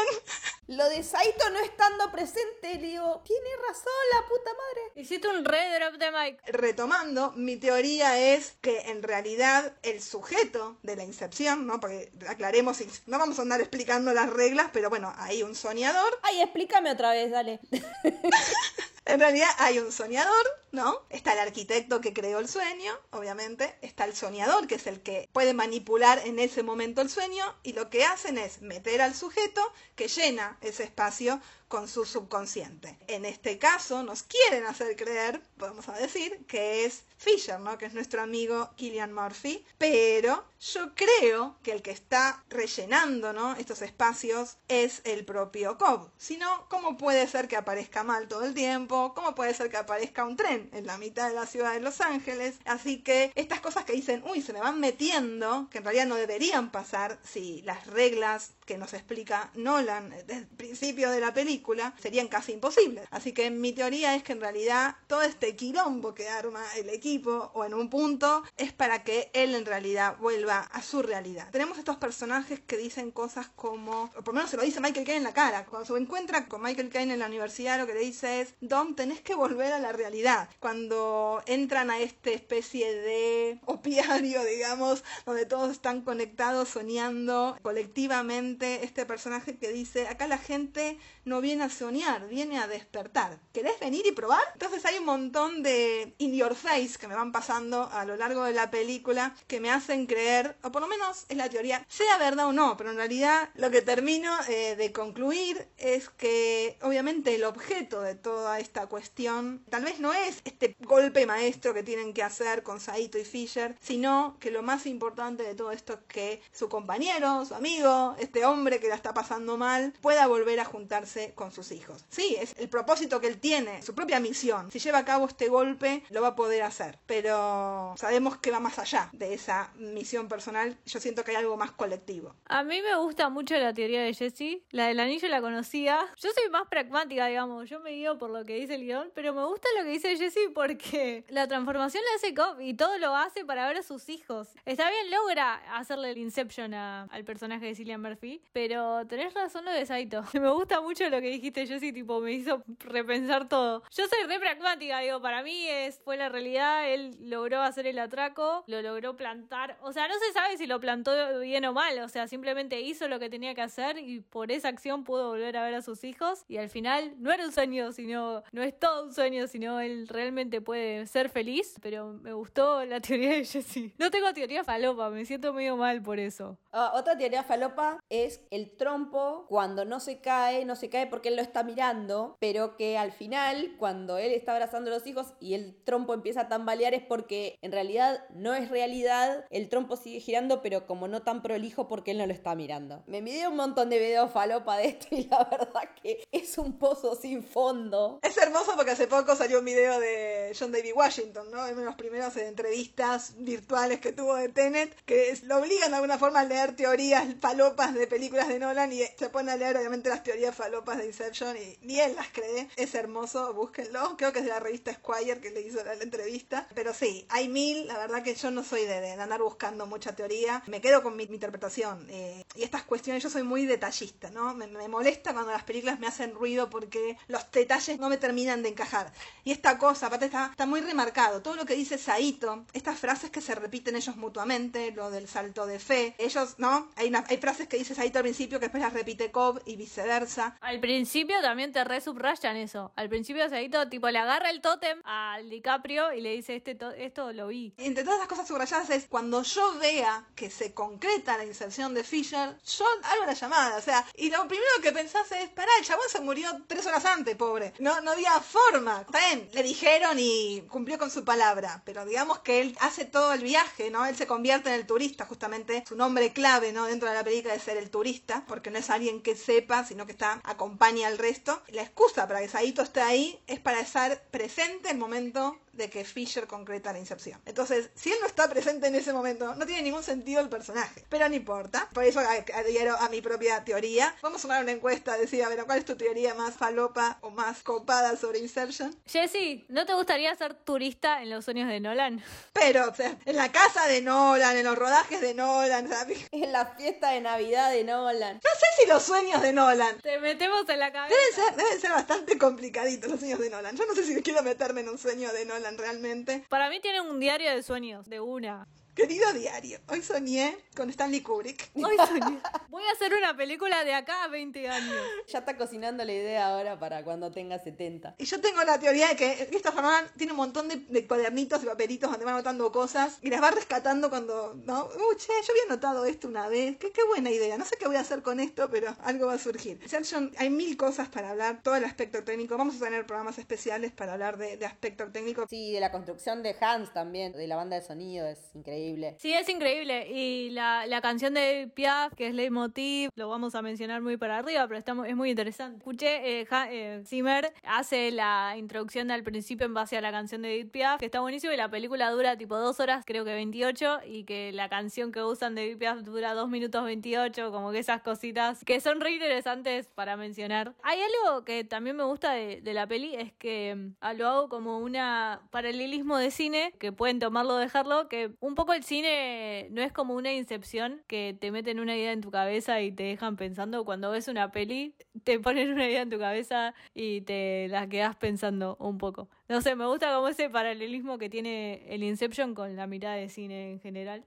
[0.68, 5.00] Lo de Saito no estando presente, le digo, tiene razón la puta madre.
[5.00, 6.40] Hiciste un re drop de mic.
[6.46, 11.78] Retomando, mi teoría es que en realidad el sujeto de la incepción, ¿no?
[11.78, 16.18] Porque aclaremos, no vamos a andar explicando las reglas, pero bueno, hay un soñador.
[16.22, 17.60] Ay, explícame otra vez, dale.
[19.06, 21.06] En realidad hay un soñador, ¿no?
[21.10, 23.76] Está el arquitecto que creó el sueño, obviamente.
[23.80, 27.44] Está el soñador, que es el que puede manipular en ese momento el sueño.
[27.62, 29.62] Y lo que hacen es meter al sujeto
[29.94, 32.98] que llena ese espacio con su subconsciente.
[33.08, 37.78] En este caso nos quieren hacer creer, podemos decir, que es Fisher, ¿no?
[37.78, 43.54] Que es nuestro amigo Killian Murphy, pero yo creo que el que está rellenando, ¿no?
[43.54, 46.10] Estos espacios es el propio Cobb.
[46.18, 49.14] Si no, ¿cómo puede ser que aparezca mal todo el tiempo?
[49.14, 52.00] ¿Cómo puede ser que aparezca un tren en la mitad de la ciudad de Los
[52.00, 52.56] Ángeles?
[52.64, 56.16] Así que estas cosas que dicen, uy, se me van metiendo, que en realidad no
[56.16, 61.94] deberían pasar si las reglas que nos explica Nolan desde el principio de la película
[61.98, 63.06] serían casi imposibles.
[63.10, 67.50] Así que mi teoría es que en realidad todo este quilombo que arma el equipo
[67.54, 71.48] o en un punto es para que él en realidad vuelva a su realidad.
[71.50, 75.06] Tenemos estos personajes que dicen cosas como, o por lo menos se lo dice Michael
[75.06, 77.94] Caine en la cara, cuando se encuentra con Michael Caine en la universidad lo que
[77.94, 80.48] le dice es, Dom, tenés que volver a la realidad.
[80.58, 89.06] Cuando entran a esta especie de opiario, digamos, donde todos están conectados, soñando colectivamente, este
[89.06, 93.38] personaje que dice, acá la gente no viene a soñar, viene a despertar.
[93.52, 94.42] ¿Querés venir y probar?
[94.52, 98.44] Entonces hay un montón de in your face que me van pasando a lo largo
[98.44, 102.18] de la película que me hacen creer, o por lo menos es la teoría, sea
[102.18, 107.34] verdad o no, pero en realidad lo que termino eh, de concluir es que obviamente
[107.34, 112.14] el objeto de toda esta cuestión tal vez no es este golpe maestro que tienen
[112.14, 116.00] que hacer con Saito y Fisher, sino que lo más importante de todo esto es
[116.08, 120.64] que su compañero, su amigo, este hombre que la está pasando mal, pueda volver a
[120.64, 122.04] juntarse con sus hijos.
[122.08, 124.70] Sí, es el propósito que él tiene, su propia misión.
[124.70, 126.98] Si lleva a cabo este golpe, lo va a poder hacer.
[127.06, 130.76] Pero sabemos que va más allá de esa misión personal.
[130.86, 132.34] Yo siento que hay algo más colectivo.
[132.46, 134.62] A mí me gusta mucho la teoría de Jesse.
[134.70, 136.00] La del anillo la conocía.
[136.16, 137.68] Yo soy más pragmática, digamos.
[137.68, 140.16] Yo me guío por lo que dice el guion, pero me gusta lo que dice
[140.16, 144.08] Jesse porque la transformación la hace Cobb y todo lo hace para ver a sus
[144.08, 144.48] hijos.
[144.64, 149.72] Está bien, logra hacerle el Inception al personaje de Cillian Murphy, pero tenés razón lo
[149.72, 150.22] de Saito.
[150.34, 153.82] Me gusta mucho lo que dijiste, Jessy, tipo, me hizo repensar todo.
[153.90, 157.98] Yo soy re pragmática, digo, para mí es, fue la realidad, él logró hacer el
[157.98, 159.78] atraco, lo logró plantar.
[159.82, 163.08] O sea, no se sabe si lo plantó bien o mal, o sea, simplemente hizo
[163.08, 166.04] lo que tenía que hacer y por esa acción pudo volver a ver a sus
[166.04, 166.44] hijos.
[166.48, 170.08] Y al final no era un sueño, sino, no es todo un sueño, sino él
[170.08, 171.76] realmente puede ser feliz.
[171.82, 173.94] Pero me gustó la teoría de Jessy.
[173.98, 176.58] No tengo teoría falopa, me siento medio mal por eso.
[176.72, 181.28] Ah, otra teoría falopa es el trompo cuando no se cae, no se cae porque
[181.28, 185.34] él lo está mirando, pero que al final, cuando él está abrazando a los hijos
[185.40, 189.96] y el trompo empieza a tambalear, es porque en realidad no es realidad, el trompo
[189.96, 193.02] sigue girando, pero como no tan prolijo porque él no lo está mirando.
[193.06, 196.78] Me midé un montón de videos falopa de esto y la verdad que es un
[196.78, 198.18] pozo sin fondo.
[198.22, 201.66] Es hermoso porque hace poco salió un video de John David Washington, ¿no?
[201.66, 206.18] En de las primeras entrevistas virtuales que tuvo de Tenet, que lo obligan de alguna
[206.18, 210.08] forma a leer teorías falopas de películas de Nolan y se pone a leer obviamente
[210.08, 212.66] las teorías falopas de Inception y ni él las cree.
[212.74, 214.16] Es hermoso, búsquenlo.
[214.16, 216.66] Creo que es de la revista Squire que le hizo la, entrevista.
[216.74, 217.86] Pero sí, hay mil.
[217.86, 220.62] La verdad que yo no soy de, andar buscando mucha teoría.
[220.66, 222.06] Me quedo con mi, interpretación.
[222.08, 224.54] Eh, y estas cuestiones, yo soy muy detallista, ¿no?
[224.54, 228.70] Me, molesta cuando las películas me hacen ruido porque los detalles no me terminan de
[228.70, 229.12] encajar.
[229.44, 231.42] Y esta cosa, aparte, está, está muy remarcado.
[231.42, 235.66] Todo lo que dice Saito, estas frases que se repiten ellos mutuamente, lo del salto
[235.66, 236.14] de fe.
[236.16, 236.88] Ellos, ¿no?
[236.96, 240.56] Hay, hay frases que dice Saito al principio que después las repite Cobb y viceversa.
[240.60, 242.92] Al principio también te resubrayan eso.
[242.96, 246.92] Al principio Seguito tipo le agarra el tótem al DiCaprio y le dice este to-
[246.92, 247.72] esto lo vi.
[247.78, 252.04] Entre todas las cosas subrayadas es cuando yo vea que se concreta la inserción de
[252.04, 255.84] Fisher, yo hago la llamada, o sea, y lo primero que pensás es, pará, el
[255.84, 257.72] chabón se murió tres horas antes, pobre.
[257.78, 259.02] No, no había forma.
[259.02, 263.32] Está bien, le dijeron y cumplió con su palabra, pero digamos que él hace todo
[263.32, 264.06] el viaje, ¿no?
[264.06, 266.84] Él se convierte en el turista, justamente su nombre clave, ¿no?
[266.86, 270.06] Dentro de la película es ser el turista, porque no es alguien que sepa, sino
[270.06, 271.62] que está, acompaña al resto.
[271.68, 276.04] La excusa para que Saito esté ahí es para estar presente el momento de que
[276.04, 277.40] Fisher concreta la inserción.
[277.44, 281.04] Entonces, si él no está presente en ese momento, no tiene ningún sentido el personaje.
[281.08, 281.88] Pero no importa.
[281.92, 284.14] Por eso a- adhiero a mi propia teoría.
[284.22, 287.62] Vamos a sumar una encuesta, decía, pero ¿cuál es tu teoría más falopa o más
[287.62, 288.94] copada sobre Insertion?
[289.06, 292.22] Jesse, ¿no te gustaría ser turista en los sueños de Nolan?
[292.52, 296.18] Pero, o sea, en la casa de Nolan, en los rodajes de Nolan, ¿sabes?
[296.32, 298.40] No En la fiesta de Navidad de Nolan.
[298.40, 299.98] sé si los sueños de Nolan.
[300.00, 301.14] Te metemos en la cabeza.
[301.16, 303.76] Deben ser, deben ser bastante complicaditos los sueños de Nolan.
[303.76, 306.44] Yo no sé si quiero meterme en un sueño de Nolan realmente.
[306.48, 308.66] Para mí tiene un diario de sueños, de una.
[308.96, 311.68] Querido diario, hoy soñé con Stanley Kubrick.
[311.74, 312.40] Hoy soñé.
[312.70, 314.96] Voy a hacer una película de acá a 20 años.
[315.28, 318.14] Ya está cocinando la idea ahora para cuando tenga 70.
[318.16, 321.62] Y yo tengo la teoría de que Christopher Nolan tiene un montón de, de cuadernitos
[321.62, 324.86] y papelitos donde va anotando cosas y las va rescatando cuando, ¿no?
[324.86, 327.86] Uh, che, yo había anotado esto una vez, qué, qué buena idea, no sé qué
[327.86, 329.78] voy a hacer con esto, pero algo va a surgir.
[329.82, 333.92] Inception, hay mil cosas para hablar, todo el aspecto técnico, vamos a tener programas especiales
[333.92, 335.44] para hablar de, de aspecto técnico.
[335.50, 338.85] Sí, de la construcción de Hans también, de la banda de sonido, es increíble.
[339.18, 340.08] Sí, es increíble.
[340.10, 344.38] Y la, la canción de Piaf, que es Leitmotiv, lo vamos a mencionar muy para
[344.38, 345.78] arriba, pero está, es muy interesante.
[345.78, 350.54] Escuché, eh, eh, Zimmer hace la introducción al principio en base a la canción de
[350.54, 354.00] Edith Piaf, que está buenísimo, y la película dura tipo dos horas, creo que 28,
[354.06, 357.78] y que la canción que usan de Edith Piaf dura 2 minutos 28, como que
[357.78, 360.74] esas cositas que son re interesantes para mencionar.
[360.82, 364.28] Hay algo que también me gusta de, de la peli, es que mm, ah, lo
[364.28, 368.84] hago como una paralelismo de cine, que pueden tomarlo o dejarlo, que un poco el
[368.84, 372.92] cine no es como una incepción que te meten una idea en tu cabeza y
[372.92, 373.84] te dejan pensando.
[373.84, 378.16] Cuando ves una peli, te ponen una idea en tu cabeza y te la quedas
[378.16, 379.28] pensando un poco.
[379.48, 383.28] No sé, me gusta como ese paralelismo que tiene el Inception con la mirada de
[383.28, 384.24] cine en general.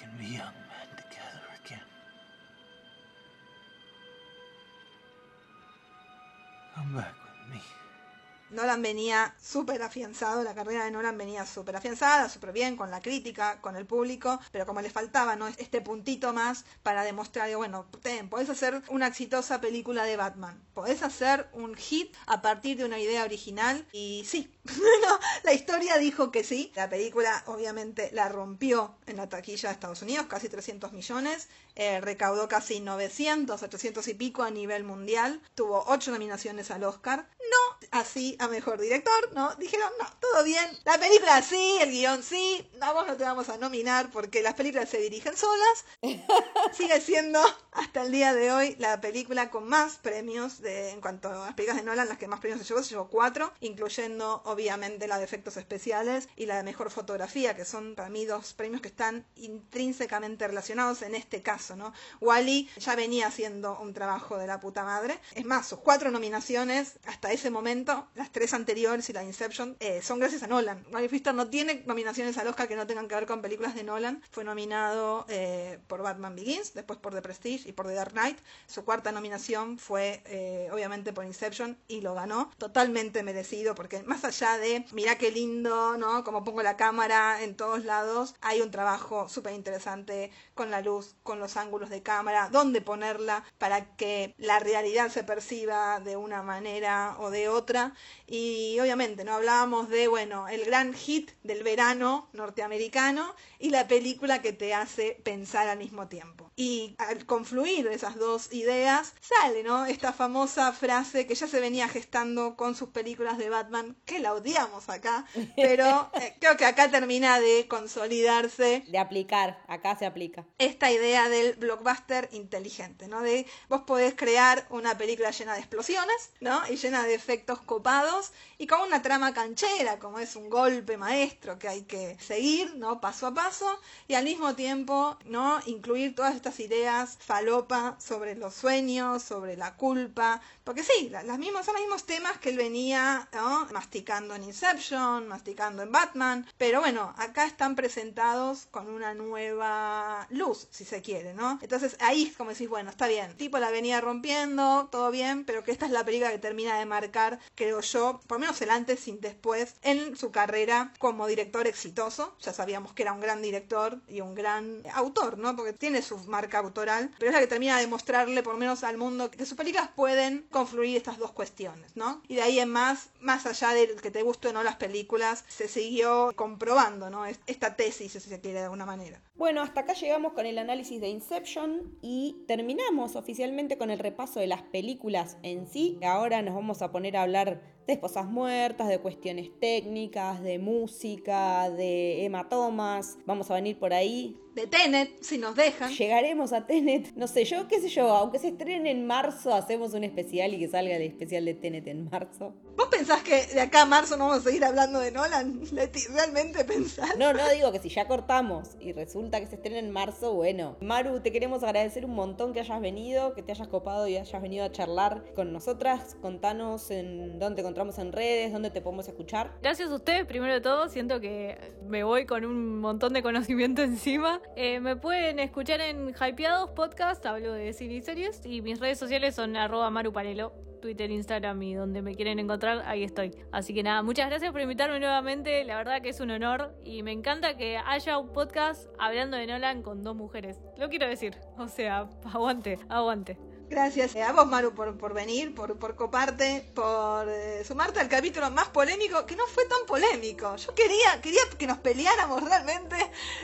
[0.00, 1.39] Can be young men together
[8.60, 13.00] Nolan venía súper afianzado, la carrera de Nolan venía súper afianzada, súper bien con la
[13.00, 15.48] crítica, con el público, pero como le faltaba ¿no?
[15.48, 21.02] este puntito más para demostrar, bueno, ten, podés hacer una exitosa película de Batman, podés
[21.02, 26.30] hacer un hit a partir de una idea original y sí, no, la historia dijo
[26.30, 30.92] que sí, la película obviamente la rompió en la taquilla de Estados Unidos, casi 300
[30.92, 36.84] millones, eh, recaudó casi 900, 800 y pico a nivel mundial, tuvo 8 nominaciones al
[36.84, 39.54] Oscar, no así a mejor director, ¿no?
[39.56, 43.48] Dijeron, no, todo bien, la película sí, el guion sí, a vos no te vamos
[43.48, 45.84] a nominar porque las películas se dirigen solas,
[46.72, 47.40] sigue siendo
[47.72, 51.54] hasta el día de hoy la película con más premios de, en cuanto a las
[51.54, 55.18] películas de Nolan, las que más premios se llevó, se llevó cuatro, incluyendo obviamente la
[55.18, 58.88] de efectos especiales y la de mejor fotografía, que son para mí dos premios que
[58.88, 61.92] están intrínsecamente relacionados en este caso, ¿no?
[62.20, 66.98] Wally ya venía haciendo un trabajo de la puta madre, es más, sus cuatro nominaciones
[67.06, 67.79] hasta ese momento,
[68.14, 70.84] las tres anteriores y la Inception, eh, son gracias a Nolan.
[70.92, 73.84] Wally Pfister no tiene nominaciones al Oscar que no tengan que ver con películas de
[73.84, 78.12] Nolan, fue nominado eh, por Batman Begins, después por The Prestige y por The Dark
[78.12, 78.38] Knight.
[78.66, 82.50] Su cuarta nominación fue eh, obviamente por Inception y lo ganó.
[82.58, 86.24] Totalmente merecido porque más allá de, mira qué lindo, ¿no?
[86.24, 91.14] Como pongo la cámara en todos lados, hay un trabajo súper interesante con la luz,
[91.22, 96.42] con los ángulos de cámara, dónde ponerla para que la realidad se perciba de una
[96.42, 97.69] manera o de otra
[98.26, 99.34] Y obviamente, ¿no?
[99.34, 105.20] Hablábamos de, bueno, el gran hit del verano norteamericano y la película que te hace
[105.24, 106.49] pensar al mismo tiempo.
[106.60, 109.86] Y al confluir esas dos ideas, sale, ¿no?
[109.86, 114.34] Esta famosa frase que ya se venía gestando con sus películas de Batman, que la
[114.34, 115.24] odiamos acá,
[115.56, 118.84] pero eh, creo que acá termina de consolidarse.
[118.88, 120.44] De aplicar, acá se aplica.
[120.58, 123.22] Esta idea del blockbuster inteligente, ¿no?
[123.22, 126.60] De vos podés crear una película llena de explosiones, ¿no?
[126.68, 131.58] Y llena de efectos copados y con una trama canchera, como es un golpe maestro
[131.58, 133.00] que hay que seguir, ¿no?
[133.00, 135.58] Paso a paso y al mismo tiempo, ¿no?
[135.64, 141.66] Incluir todas estas ideas falopa sobre los sueños, sobre la culpa, porque sí, las mismas,
[141.66, 143.28] son los mismos temas que él venía
[143.72, 150.68] masticando en Inception, masticando en Batman, pero bueno, acá están presentados con una nueva luz,
[150.70, 151.58] si se quiere, ¿no?
[151.62, 155.64] Entonces ahí es como decís, bueno, está bien, tipo la venía rompiendo, todo bien, pero
[155.64, 158.70] que esta es la película que termina de marcar, creo yo, por lo menos el
[158.70, 162.36] antes sin después en su carrera como director exitoso.
[162.40, 165.56] Ya sabíamos que era un gran director y un gran autor, ¿no?
[165.56, 168.84] Porque tiene su marca autoral, pero es la que termina de mostrarle, por lo menos
[168.84, 172.20] al mundo, que sus películas pueden confluir estas dos cuestiones, ¿no?
[172.28, 175.42] Y de ahí en más, más allá de que te guste o no las películas,
[175.48, 177.24] se siguió comprobando, ¿no?
[177.24, 179.18] Esta tesis, si se quiere de alguna manera.
[179.40, 184.38] Bueno, hasta acá llegamos con el análisis de Inception y terminamos oficialmente con el repaso
[184.38, 185.98] de las películas en sí.
[186.02, 191.70] Ahora nos vamos a poner a hablar de esposas muertas, de cuestiones técnicas, de música,
[191.70, 193.16] de hematomas.
[193.24, 194.36] Vamos a venir por ahí.
[194.54, 195.92] De Tenet, si nos dejan.
[195.92, 197.14] Llegaremos a Tenet.
[197.14, 200.58] No sé, yo qué sé yo, aunque se estrene en marzo, hacemos un especial y
[200.58, 202.54] que salga el especial de Tenet en marzo.
[202.76, 205.60] ¿Vos pensás que de acá a marzo no vamos a seguir hablando de Nolan?
[206.12, 207.16] ¿realmente pensás?
[207.16, 210.76] No, no, digo que si ya cortamos y resulta que se estrena en marzo, bueno.
[210.80, 214.42] Maru, te queremos agradecer un montón que hayas venido, que te hayas copado y hayas
[214.42, 216.16] venido a charlar con nosotras.
[216.20, 219.52] Contanos en dónde encontramos en redes, dónde te podemos escuchar.
[219.62, 223.82] Gracias a ustedes, primero de todo, siento que me voy con un montón de conocimiento
[223.82, 224.40] encima.
[224.56, 228.98] Eh, me pueden escuchar en Hypeados Podcast, hablo de cine y series, y mis redes
[228.98, 230.52] sociales son arroba marupanelo.
[230.80, 233.32] Twitter, Instagram y donde me quieren encontrar, ahí estoy.
[233.52, 237.02] Así que nada, muchas gracias por invitarme nuevamente, la verdad que es un honor y
[237.02, 240.58] me encanta que haya un podcast hablando de Nolan con dos mujeres.
[240.78, 243.36] Lo quiero decir, o sea, aguante, aguante.
[243.70, 248.50] Gracias a vos, Maru, por, por venir, por, por coparte, por eh, sumarte al capítulo
[248.50, 250.56] más polémico, que no fue tan polémico.
[250.56, 252.96] Yo quería, quería que nos peleáramos realmente.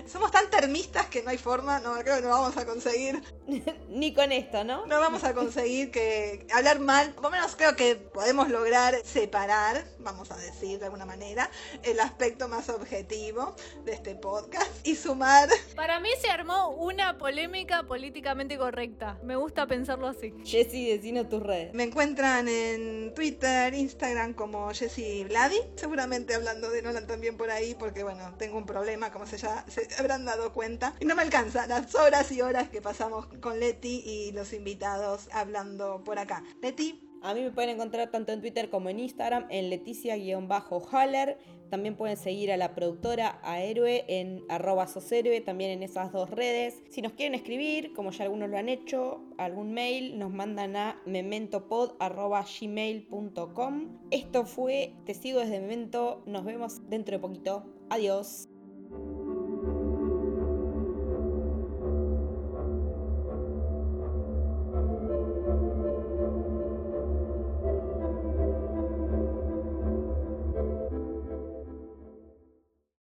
[0.05, 3.23] Somos tan termistas que no hay forma, no creo que no vamos a conseguir.
[3.89, 4.85] Ni con esto, ¿no?
[4.87, 7.13] No vamos a conseguir que hablar mal.
[7.13, 11.49] Por lo menos creo que podemos lograr separar, vamos a decir de alguna manera,
[11.85, 13.55] el aspecto más objetivo
[13.85, 15.49] de este podcast y sumar.
[15.77, 19.21] Para mí se armó una polémica políticamente correcta.
[19.23, 20.33] Me gusta pensarlo así.
[20.45, 21.73] Jessy, decinos tus redes.
[21.75, 25.59] Me encuentran en Twitter, Instagram como Jessy Vladi.
[25.77, 29.65] Seguramente hablando de Nolan también por ahí, porque bueno, tengo un problema, como se ya
[29.69, 30.95] se habrán dado cuenta.
[31.01, 35.29] Y no me alcanza las horas y horas que pasamos con Leti y los invitados
[35.33, 36.43] hablando por acá.
[36.63, 37.03] Leti.
[37.23, 41.39] A mí me pueden encontrar tanto en Twitter como en Instagram en Leticia-Haller.
[41.71, 46.31] También pueden seguir a la productora, a Héroe, en arroba soshéroe, también en esas dos
[46.31, 46.83] redes.
[46.91, 51.01] Si nos quieren escribir, como ya algunos lo han hecho, algún mail, nos mandan a
[51.07, 53.99] mementopod.gmail.com.
[54.11, 56.23] Esto fue Te sigo desde Memento.
[56.27, 57.65] Nos vemos dentro de poquito.
[57.91, 58.49] Adiós.